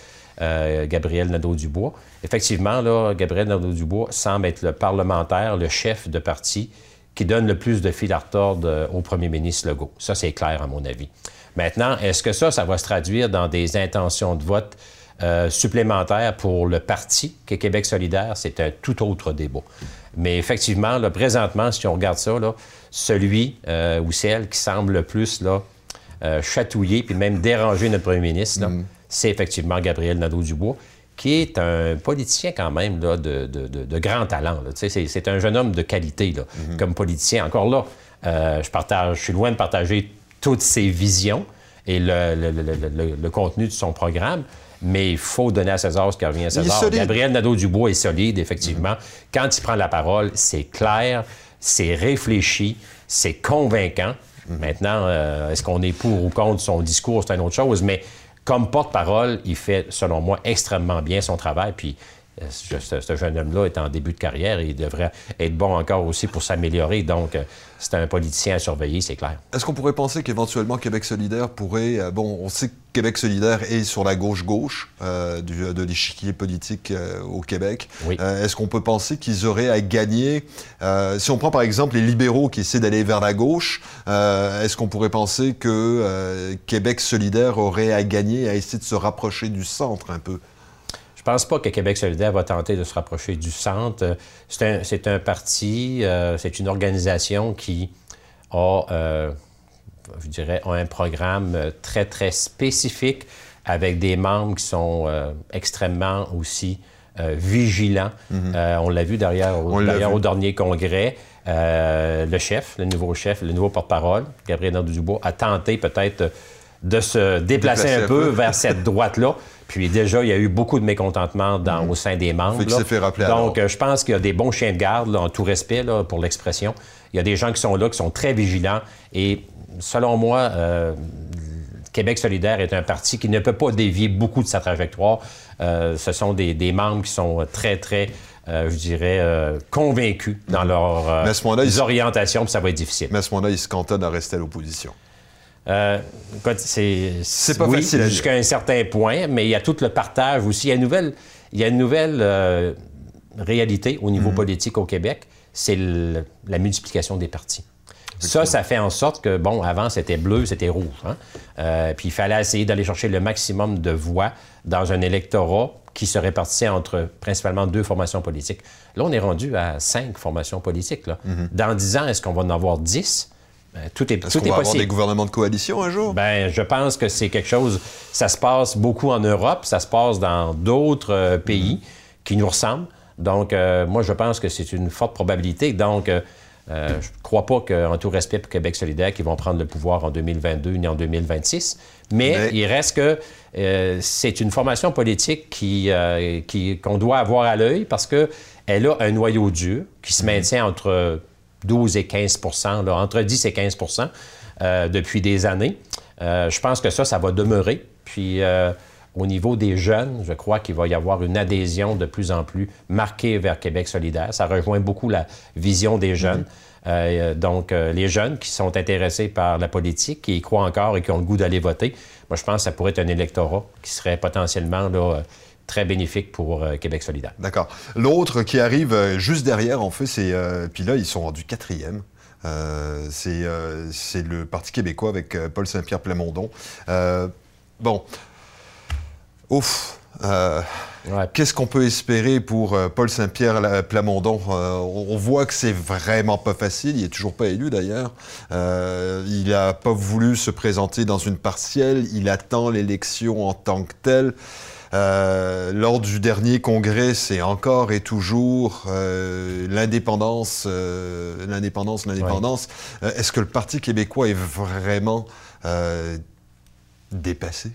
euh, 0.41 0.87
Gabriel 0.87 1.29
Nadeau-Dubois. 1.29 1.93
Effectivement, 2.23 2.81
là, 2.81 3.13
Gabriel 3.15 3.49
Nadeau-Dubois 3.49 4.09
semble 4.11 4.47
être 4.47 4.63
le 4.63 4.73
parlementaire, 4.73 5.57
le 5.57 5.69
chef 5.69 6.09
de 6.09 6.19
parti 6.19 6.71
qui 7.15 7.25
donne 7.25 7.47
le 7.47 7.59
plus 7.59 7.81
de 7.81 7.91
fil 7.91 8.13
à 8.13 8.19
retordre 8.19 8.69
euh, 8.69 8.87
au 8.93 9.01
premier 9.01 9.29
ministre 9.29 9.69
Legault. 9.69 9.93
Ça, 9.99 10.15
c'est 10.15 10.33
clair, 10.33 10.63
à 10.63 10.67
mon 10.67 10.85
avis. 10.85 11.09
Maintenant, 11.57 11.97
est-ce 11.99 12.23
que 12.23 12.33
ça, 12.33 12.51
ça 12.51 12.65
va 12.65 12.79
se 12.79 12.85
traduire 12.85 13.29
dans 13.29 13.49
des 13.49 13.77
intentions 13.77 14.35
de 14.35 14.43
vote 14.43 14.77
euh, 15.23 15.49
supplémentaires 15.49 16.37
pour 16.37 16.67
le 16.67 16.81
parti 16.81 17.37
que 17.47 17.55
Québec 17.55 17.87
solidaire? 17.87 18.37
C'est 18.37 18.59
un 18.61 18.71
tout 18.83 19.03
autre 19.05 19.33
débat. 19.33 19.63
Mais 20.17 20.39
effectivement, 20.39 20.99
là, 20.99 21.11
présentement, 21.11 21.71
si 21.71 21.87
on 21.87 21.95
regarde 21.95 22.19
ça, 22.19 22.39
là, 22.39 22.55
celui 22.91 23.57
euh, 23.69 24.01
ou 24.01 24.13
celle 24.13 24.49
qui 24.49 24.59
semble 24.59 24.93
le 24.93 25.03
plus 25.03 25.41
là, 25.41 25.63
euh, 26.25 26.43
chatouiller 26.43 27.03
puis 27.03 27.15
même 27.15 27.41
déranger 27.41 27.89
notre 27.89 28.05
premier 28.05 28.21
ministre, 28.21 28.67
mm. 28.67 28.85
c'est 29.09 29.31
effectivement 29.31 29.81
Gabriel 29.81 30.19
Nadeau-Dubois 30.19 30.77
qui 31.17 31.35
est 31.35 31.59
un 31.59 31.97
politicien 31.97 32.53
quand 32.53 32.71
même 32.71 33.01
là, 33.01 33.17
de, 33.17 33.47
de, 33.47 33.99
grand 33.99 34.27
talent. 34.27 34.59
C'est 34.75 35.29
un 35.29 35.39
jeune 35.39 35.57
homme 35.57 35.73
de 35.73 35.83
qualité 35.83 36.33
là, 36.33 36.43
mm-hmm. 36.43 36.77
comme 36.77 36.95
politicien. 36.95 37.47
Encore 37.47 37.69
là, 37.71 37.85
je, 38.63 38.71
partage, 38.71 39.19
je 39.19 39.23
suis 39.23 39.33
loin 39.33 39.51
de 39.51 39.57
partager 39.57 40.11
toutes 40.41 40.61
ses 40.63 40.89
visions 40.89 41.47
et 41.87 41.99
le, 42.01 43.29
contenu 43.29 43.67
de 43.67 43.73
son 43.73 43.93
programme. 43.93 44.45
Mais 44.83 45.13
il 45.13 45.19
faut 45.19 45.51
donner 45.51 45.71
à 45.71 45.79
César 45.79 46.13
ce 46.13 46.19
qui 46.19 46.27
revient 46.27 46.47
à 46.47 46.51
César. 46.51 46.91
Gabriel 46.91 47.33
Nadeau-Dubois 47.33 47.91
est 47.91 47.95
solide, 47.95 48.39
effectivement. 48.39 48.91
Mm-hmm. 48.91 49.27
Quand 49.33 49.57
il 49.57 49.61
prend 49.63 49.77
la 49.77 49.89
parole, 49.89 50.31
c'est 50.35 50.65
clair, 50.65 51.25
c'est 51.59 51.95
réfléchi, 51.95 52.77
c'est 53.07 53.35
convaincant. 53.35 54.15
Mm-hmm. 54.51 54.59
Maintenant, 54.59 55.05
euh, 55.07 55.51
est-ce 55.51 55.63
qu'on 55.63 55.81
est 55.81 55.93
pour 55.93 56.25
ou 56.25 56.29
contre 56.29 56.61
son 56.61 56.83
discours, 56.83 57.25
c'est 57.27 57.35
une 57.35 57.41
autre 57.41 57.55
chose. 57.55 57.83
Mais 57.83 58.03
comme 58.45 58.71
porte-parole, 58.71 59.41
il 59.45 59.57
fait, 59.57 59.87
selon 59.91 60.21
moi, 60.21 60.39
extrêmement 60.45 61.03
bien 61.03 61.21
son 61.21 61.37
travail. 61.37 61.73
Puis 61.77 61.97
euh, 62.43 62.47
ce, 63.01 63.17
jeune 63.17 63.39
homme-là 63.39 63.67
est 63.67 63.79
en 63.79 63.89
début 63.89 64.13
de 64.13 64.19
carrière 64.19 64.59
et 64.59 64.69
il 64.69 64.77
devrait 64.77 65.13
être 65.39 65.57
bon 65.57 65.77
encore 65.77 66.05
aussi 66.05 66.27
pour 66.27 66.43
s'améliorer. 66.43 67.03
Donc, 67.03 67.37
euh, 67.37 67.45
c'est 67.79 67.95
un 67.95 68.07
politicien 68.07 68.57
à 68.57 68.59
surveiller, 68.59 69.01
c'est 69.01 69.15
clair. 69.15 69.39
Est-ce 69.53 69.65
qu'on 69.65 69.75
pourrait 69.75 69.93
penser 69.93 70.23
qu'éventuellement 70.23 70.77
Québec 70.77 71.05
solidaire 71.05 71.49
pourrait... 71.49 72.01
Euh, 72.01 72.11
bon, 72.11 72.41
on 72.43 72.49
sait 72.49 72.69
que 72.69 72.75
Québec 72.93 73.19
solidaire 73.19 73.63
est 73.71 73.85
sur 73.85 74.05
la 74.05 74.15
gauche-gauche 74.15 74.89
de 75.01 75.83
l'échiquier 75.83 76.33
politique 76.33 76.93
au 77.29 77.41
Québec. 77.41 77.89
Oui. 78.05 78.17
Est-ce 78.21 78.55
qu'on 78.55 78.69
peut 78.69 78.83
penser 78.83 79.17
qu'ils 79.17 79.47
auraient 79.47 79.69
à 79.69 79.81
gagner... 79.81 80.45
si 81.19 81.31
on 81.33 81.37
prend 81.37 81.51
par 81.51 81.63
exemple 81.63 81.97
les 81.97 82.03
libéraux 82.03 82.49
qui 82.49 82.61
essaient 82.61 82.79
d'aller 82.79 83.03
vers 83.03 83.19
la 83.19 83.35
gauche, 83.35 83.81
est-ce 84.07 84.77
qu'on 84.77 84.87
pourrait 84.87 85.11
penser 85.11 85.55
que 85.55 86.55
Québec 86.67 87.01
solidaire 87.01 87.59
aurait 87.59 87.93
à 87.93 88.05
gagner, 88.05 88.49
à 88.49 88.55
essayer 88.55 88.79
de 88.79 88.85
se 88.85 88.95
rapprocher 88.95 89.49
du 89.49 89.65
centre 89.65 90.13
un 90.13 90.21
peu? 90.21 90.39
Je 91.25 91.31
pense 91.31 91.47
pas 91.47 91.59
que 91.59 91.71
Québec 91.71 91.97
solidaire 91.97 92.33
va 92.33 92.45
tenter 92.45 92.77
de 92.77 92.85
se 92.85 92.93
rapprocher 92.93 93.35
du 93.37 93.51
centre. 93.51 94.19
C'est 94.49 95.07
un, 95.07 95.19
parti, 95.19 96.05
euh, 96.05 96.37
c'est 96.37 96.59
une 96.59 96.69
organisation 96.69 97.55
qui 97.55 97.89
a, 98.51 98.83
euh, 98.91 99.33
je 100.21 100.29
dirais, 100.29 100.61
un 100.67 100.85
programme 100.85 101.57
très, 101.81 102.05
très 102.05 102.31
spécifique 102.31 103.27
avec 103.65 103.99
des 103.99 104.19
membres 104.19 104.57
qui 104.57 104.65
sont 104.65 105.07
euh, 105.07 105.33
extrêmement 105.51 106.29
aussi 106.35 106.79
vigilants. 107.17 108.11
Mhm. 108.31 108.55
on 108.81 108.91
l'a 108.91 109.05
vu 109.05 109.17
derrière, 109.17 109.65
au, 109.65 110.19
dernier 110.21 110.55
congrès. 110.55 111.17
le 111.47 112.39
chef, 112.39 112.77
le 112.77 112.85
nouveau 112.85 113.15
chef, 113.15 113.41
le 113.41 113.53
nouveau 113.53 113.71
porte-parole, 113.71 114.25
Gabriel 114.47 114.75
Nadeau-Dubois, 114.75 115.21
a 115.23 115.33
tenté 115.33 115.79
peut-être 115.79 116.33
de 116.85 117.01
se 117.01 117.41
déplacer, 117.41 117.93
un, 117.93 118.07
peu, 118.07 118.29
vers 118.29 118.55
cette 118.55 118.83
droite-là. 118.85 119.35
Puis 119.67 119.89
déjà, 119.89 120.23
il 120.23 120.29
y 120.29 120.33
a 120.33 120.37
eu 120.37 120.49
beaucoup 120.49 120.79
de 120.79 120.85
mécontentement 120.85 121.59
dans, 121.59 121.83
mhm. 121.83 121.91
au 121.91 121.95
sein 121.95 122.17
des 122.17 122.33
membres. 122.33 122.63
Fait 122.85 122.99
rappeler 122.99 123.27
Donc, 123.27 123.59
je 123.59 123.77
pense 123.77 124.05
qu'il 124.05 124.13
y 124.13 124.17
a 124.17 124.21
des 124.21 124.35
bons 124.35 124.51
chiens 124.51 124.73
de 124.73 124.77
garde, 124.77 125.17
en 125.17 125.29
tout 125.31 125.43
respect 125.43 125.83
là, 125.83 126.05
pour 126.05 126.21
l'expression. 126.21 126.75
Il 127.13 127.17
y 127.17 127.21
a 127.21 127.23
des 127.23 127.37
gens 127.37 127.53
qui 127.53 127.61
sont 127.61 127.75
là, 127.75 127.89
qui 127.89 127.97
sont 127.97 128.11
très 128.11 128.35
vigilants. 128.35 128.81
Et 129.15 129.43
selon 129.81 130.17
moi, 130.17 130.51
euh, 130.53 130.93
Québec 131.93 132.19
solidaire 132.19 132.61
est 132.61 132.73
un 132.75 132.83
parti 132.83 133.19
qui 133.19 133.29
ne 133.29 133.39
peut 133.39 133.53
pas 133.55 133.71
dévier 133.71 134.09
beaucoup 134.09 134.43
de 134.43 134.49
sa 134.49 134.61
trajectoire. 134.61 135.21
Euh, 135.61 135.97
ce 135.97 136.13
sont 136.13 136.35
des, 136.35 136.73
membres 136.73 137.03
qui 137.03 137.13
sont 137.13 137.47
très, 137.51 137.79
très, 137.79 138.11
euh, 138.49 138.69
je 138.69 138.77
dirais, 138.77 139.57
convaincus 139.71 140.37
dans 140.49 140.65
leurs 140.65 141.35
orientations, 141.81 142.43
puis 142.43 142.51
ça 142.51 142.61
va 142.61 142.69
être 142.69 142.77
difficile. 142.77 143.09
Mais 143.11 143.21
à 143.21 143.23
ce 143.23 143.33
moment-là, 143.35 143.51
ils 143.51 143.59
se 143.59 143.69
cantonnent 143.69 144.05
à 144.05 144.11
rester 144.11 144.37
à 144.37 144.39
l'opposition. 144.39 144.93
Euh, 145.69 145.99
c'est 146.57 147.59
pas 147.59 147.71
facile 147.71 148.03
à 148.03 148.09
jusqu'à 148.09 148.33
un 148.33 148.43
certain 148.43 148.85
point, 148.85 149.27
mais 149.27 149.47
il 149.47 149.49
y 149.49 149.55
a 149.55 149.61
tout 149.61 149.77
le 149.81 149.89
partage 149.89 150.45
aussi. 150.47 150.67
Il 150.67 150.71
y 150.71 150.73
a 150.73 150.75
une 150.75 150.83
nouvelle, 150.83 151.15
il 151.53 151.61
y 151.61 151.65
a 151.65 151.69
une 151.69 151.79
nouvelle 151.79 152.19
euh, 152.21 152.75
réalité 153.39 153.99
au 154.03 154.11
niveau 154.11 154.31
mhm. 154.31 154.35
politique 154.35 154.79
au 154.79 154.85
Québec, 154.85 155.27
c'est 155.53 155.77
la 155.77 156.59
multiplication 156.59 157.17
des 157.17 157.29
partis. 157.29 157.65
Ça, 158.21 158.47
ça 158.47 158.63
fait 158.63 158.79
en 158.79 158.91
sorte 158.91 159.23
que, 159.23 159.37
bon, 159.37 159.63
avant, 159.63 159.91
c'était 159.91 160.17
bleu, 160.17 160.47
c'était 160.47 160.69
rouge. 160.69 160.85
Hein. 161.05 161.17
Euh, 161.59 161.95
puis 161.95 162.09
il 162.09 162.13
fallait 162.13 162.41
essayer 162.41 162.65
d'aller 162.65 162.85
chercher 162.85 163.09
le 163.09 163.21
maximum 163.21 163.81
de 163.81 163.91
voix 163.91 164.33
dans 164.65 164.93
un 164.93 165.01
électorat 165.01 165.73
qui 165.93 166.07
se 166.07 166.19
répartissait 166.19 166.69
entre 166.69 167.09
principalement 167.21 167.67
deux 167.67 167.83
formations 167.83 168.23
politiques. 168.23 168.61
Là, 168.97 169.05
on 169.05 169.13
est 169.13 169.19
rendu 169.19 169.57
à 169.57 169.79
cinq 169.79 170.17
formations 170.19 170.61
politiques. 170.61 171.07
Là. 171.07 171.19
Mhm. 171.25 171.49
Dans 171.53 171.75
dix 171.75 171.97
ans, 171.97 172.07
est-ce 172.07 172.23
qu'on 172.23 172.33
va 172.33 172.43
en 172.43 172.51
avoir 172.51 172.79
dix? 172.79 173.31
Ben, 173.75 173.91
tout 173.93 174.11
est, 174.13 174.25
est-ce 174.25 174.39
qu'on 174.39 174.49
va 174.49 174.57
avoir 174.59 174.75
des 174.75 174.87
gouvernements 174.87 175.25
de 175.25 175.31
coalition 175.31 175.83
un 175.83 175.91
jour? 175.91 176.15
Ben, 176.15 176.49
je 176.49 176.63
pense 176.63 176.97
que 176.97 177.09
c'est 177.09 177.29
quelque 177.29 177.49
chose. 177.49 177.81
Ça 178.13 178.29
se 178.29 178.39
passe 178.39 178.77
beaucoup 178.77 179.11
en 179.11 179.19
Europe, 179.19 179.65
ça 179.65 179.81
se 179.81 179.87
passe 179.87 180.21
dans 180.21 180.55
d'autres 180.55 181.13
euh, 181.13 181.39
pays 181.39 181.81
qui 182.23 182.37
nous 182.37 182.47
ressemblent. 182.47 182.87
Donc, 183.19 183.53
euh, 183.53 183.85
moi, 183.87 184.03
je 184.03 184.13
pense 184.13 184.39
que 184.39 184.49
c'est 184.49 184.73
une 184.73 184.91
forte 184.91 185.13
probabilité. 185.15 185.73
Donc, 185.73 186.09
euh, 186.09 186.21
je 186.69 186.73
ne 186.75 187.23
crois 187.23 187.47
pas 187.47 187.61
qu'en 187.61 187.99
tout 187.99 188.11
respect 188.11 188.39
pour 188.39 188.49
Québec 188.49 188.77
solidaire, 188.77 189.13
qu'ils 189.13 189.25
vont 189.25 189.37
prendre 189.37 189.59
le 189.59 189.67
pouvoir 189.67 190.05
en 190.05 190.11
2022 190.11 190.71
ni 190.75 190.87
en 190.87 190.95
2026. 190.95 191.79
Mais, 192.13 192.51
il 192.53 192.67
reste 192.67 192.97
que 192.97 193.19
c'est 194.01 194.41
une 194.41 194.51
formation 194.51 194.93
politique 194.93 195.51
qui, 195.51 195.91
qu'on 196.83 196.99
doit 196.99 197.19
avoir 197.19 197.43
à 197.43 197.57
l'œil 197.57 197.85
parce 197.85 198.07
qu'elle 198.07 198.87
a 198.87 198.97
un 199.01 199.11
noyau 199.11 199.51
dur 199.51 199.83
qui 200.01 200.13
se 200.13 200.25
maintient 200.25 200.65
entre 200.65 201.21
12 201.65 201.97
et 201.97 202.03
15% 202.03 202.89
entre 202.89 203.21
10 203.23 203.45
et 203.47 203.51
15% 203.51 204.09
euh, 204.63 204.89
depuis 204.89 205.21
des 205.21 205.47
années. 205.47 205.79
Euh, 206.23 206.49
je 206.51 206.61
pense 206.61 206.81
que 206.81 206.91
ça, 206.91 207.05
ça 207.05 207.19
va 207.19 207.33
demeurer. 207.33 207.85
Puis 208.05 208.43
euh, 208.43 208.73
au 209.17 209.27
niveau 209.27 209.57
des 209.57 209.77
jeunes, 209.77 210.23
je 210.27 210.33
crois 210.33 210.61
qu'il 210.61 210.75
va 210.75 210.87
y 210.87 210.95
avoir 210.95 211.23
une 211.23 211.37
adhésion 211.37 211.97
de 211.97 212.07
plus 212.07 212.31
en 212.31 212.45
plus 212.45 212.71
marquée 212.89 213.39
vers 213.39 213.59
Québec 213.59 213.89
solidaire. 213.89 214.33
Ça 214.33 214.47
rejoint 214.47 214.81
beaucoup 214.81 215.09
la 215.09 215.27
vision 215.57 215.99
des 215.99 216.15
jeunes. 216.15 216.45
Mm-hmm. 216.87 217.35
donc, 217.39 217.71
les 217.71 218.09
jeunes 218.09 218.37
qui 218.37 218.51
sont 218.51 218.77
intéressés 218.77 219.29
par 219.29 219.57
la 219.57 219.69
politique, 219.69 220.21
qui 220.21 220.37
y 220.37 220.43
croient 220.43 220.65
encore 220.65 220.99
et 220.99 221.03
qui 221.03 221.11
ont 221.13 221.17
le 221.17 221.25
goût 221.25 221.39
d'aller 221.39 221.59
voter, 221.59 221.95
moi, 222.29 222.37
je 222.37 222.45
pense 222.45 222.57
que 222.57 222.63
ça 222.63 222.73
pourrait 222.73 222.91
être 222.91 222.99
un 222.99 223.09
électorat 223.09 223.65
qui 223.83 223.91
serait 223.91 224.19
potentiellement 224.19 224.91
là, 224.91 225.23
très 225.67 225.85
bénéfique 225.85 226.33
pour 226.33 226.63
euh, 226.63 226.77
Québec 226.77 227.03
solidaire. 227.03 227.33
D'accord. 227.39 227.69
L'autre 227.97 228.43
qui 228.43 228.61
arrive 228.61 228.93
euh, 228.93 229.19
juste 229.19 229.45
derrière, 229.45 229.83
en 229.83 229.91
fait, 229.91 230.07
c'est... 230.07 230.33
Euh, 230.33 230.69
puis 230.73 230.85
là, 230.85 230.97
ils 230.97 231.07
sont 231.07 231.23
rendus 231.23 231.45
quatrième. 231.45 232.03
c'est 233.11 233.43
le 233.43 234.45
Parti 234.45 234.73
québécois 234.73 235.09
avec 235.09 235.37
Paul 235.49 235.67
Saint-Pierre 235.67 236.01
Plamondon. 236.01 236.51
bon. 237.81 238.05
Ouf. 239.51 239.99
Qu'est-ce 241.33 241.53
qu'on 241.53 241.67
peut 241.67 241.85
espérer 241.85 242.41
pour 242.41 242.79
Paul 242.95 243.09
Saint-Pierre 243.09 243.85
Plamondon? 243.89 244.41
on 244.49 245.17
voit 245.17 245.47
que 245.47 245.55
c'est 245.55 245.73
vraiment 245.73 246.39
pas 246.39 246.55
facile. 246.55 246.99
Il 246.99 247.05
est 247.05 247.09
toujours 247.09 247.35
pas 247.35 247.47
élu 247.47 247.71
d'ailleurs. 247.71 248.13
il 248.51 249.45
n'a 249.49 249.73
pas 249.73 249.93
voulu 249.93 250.37
se 250.37 250.51
présenter 250.51 251.05
dans 251.05 251.19
une 251.19 251.37
partielle. 251.37 252.07
Il 252.13 252.29
attend 252.29 252.69
l'élection 252.69 253.49
en 253.49 253.55
tant 253.55 253.85
que 253.85 253.95
telle. 254.03 254.35
Euh, 254.95 255.73
lors 255.73 255.99
du 255.99 256.21
dernier 256.21 256.61
congrès, 256.61 257.15
c'est 257.15 257.43
encore 257.43 257.91
et 257.91 258.01
toujours 258.01 258.85
euh, 258.87 259.67
l'indépendance, 259.69 260.67
euh, 260.69 261.47
l'indépendance, 261.49 262.07
l'indépendance. 262.07 262.69
Est-ce 263.03 263.33
que 263.33 263.41
le 263.41 263.47
Parti 263.47 263.81
québécois 263.81 264.29
est 264.29 264.37
vraiment 264.37 265.27
dépassé? 267.11 267.73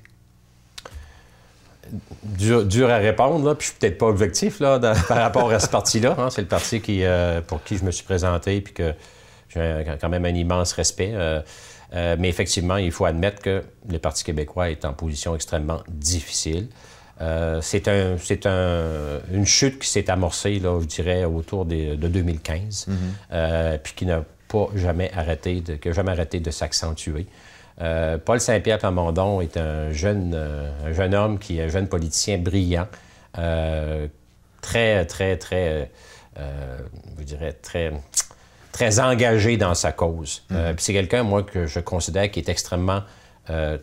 Dur, 2.24 2.90
à 2.90 2.98
répondre, 2.98 3.46
là, 3.46 3.56
puis 3.56 3.66
je 3.66 3.72
suis 3.72 3.80
peut-être 3.80 3.98
pas 3.98 4.06
objectif 4.06 4.60
là, 4.60 4.80
par 4.80 5.18
rapport 5.18 5.52
à 5.52 5.60
ce 5.60 5.68
parti-là. 5.68 6.16
Hein. 6.20 6.30
C'est 6.30 6.42
le 6.42 6.48
parti 6.48 6.80
qui, 6.80 7.04
pour 7.48 7.64
qui 7.64 7.78
je 7.78 7.84
me 7.84 7.92
suis 7.92 8.06
présenté, 8.06 8.62
puis 8.62 8.74
que 8.74 8.94
j'ai 9.50 9.98
quand 10.00 10.10
même 10.10 10.24
un 10.24 10.36
immense 10.36 10.72
respect. 10.72 11.14
mais 11.92 12.30
effectivement, 12.30 12.78
il 12.78 12.94
faut 12.94 13.06
admettre 13.06 13.42
que 13.42 13.64
le 13.90 14.00
Parti 14.00 14.24
québécois 14.24 14.70
est 14.70 14.86
en 14.86 14.94
position 14.94 15.36
extrêmement 15.36 15.82
difficile. 15.90 16.70
Euh, 17.22 17.60
c'est 17.62 17.88
un, 17.88 18.16
un, 18.46 19.20
une 19.34 19.46
chute 19.46 19.80
qui 19.80 19.90
s'est 19.90 20.10
amorcée, 20.10 20.60
là, 20.60 20.80
je 20.82 20.86
dirais, 20.86 21.26
autour 21.26 21.66
de 21.66 21.96
2015, 21.96 22.88
mm-hmm. 22.88 22.94
euh, 23.34 23.78
puis 23.82 23.94
qui 23.94 24.06
n'a 24.06 24.24
pas 24.48 24.70
jamais 24.76 25.12
arrêté 25.14 25.62
de, 25.62 25.76
qui 25.76 25.92
jamais 25.92 26.12
arrêté 26.12 26.40
de 26.40 26.50
s'accentuer. 26.50 27.28
Euh, 27.82 28.18
Paul 28.18 28.40
Saint-Pierre 28.40 28.80
Plamondon 28.80 29.42
est 29.42 29.58
un 29.58 29.92
jeune, 29.92 30.34
un 30.34 30.94
jeune 30.94 31.14
homme 31.14 31.40
qui 31.40 31.60
est 31.60 31.64
un 31.64 31.68
jeune 31.68 31.88
politicien 31.88 32.38
brillant, 32.38 32.88
très, 33.34 35.06
très, 35.06 35.38
très, 35.38 35.92
je 36.38 37.24
dirais, 37.24 37.54
très, 37.54 37.92
très 38.72 39.00
engagé 39.00 39.58
dans 39.58 39.76
sa 39.76 39.92
cause. 39.92 40.44
Puis 40.48 40.58
c'est 40.78 40.94
quelqu'un, 40.94 41.24
moi, 41.24 41.44
que 41.44 41.68
je 41.68 41.80
considère 41.80 42.32
qui 42.32 42.40
est 42.40 42.50
extrêmement 42.50 43.02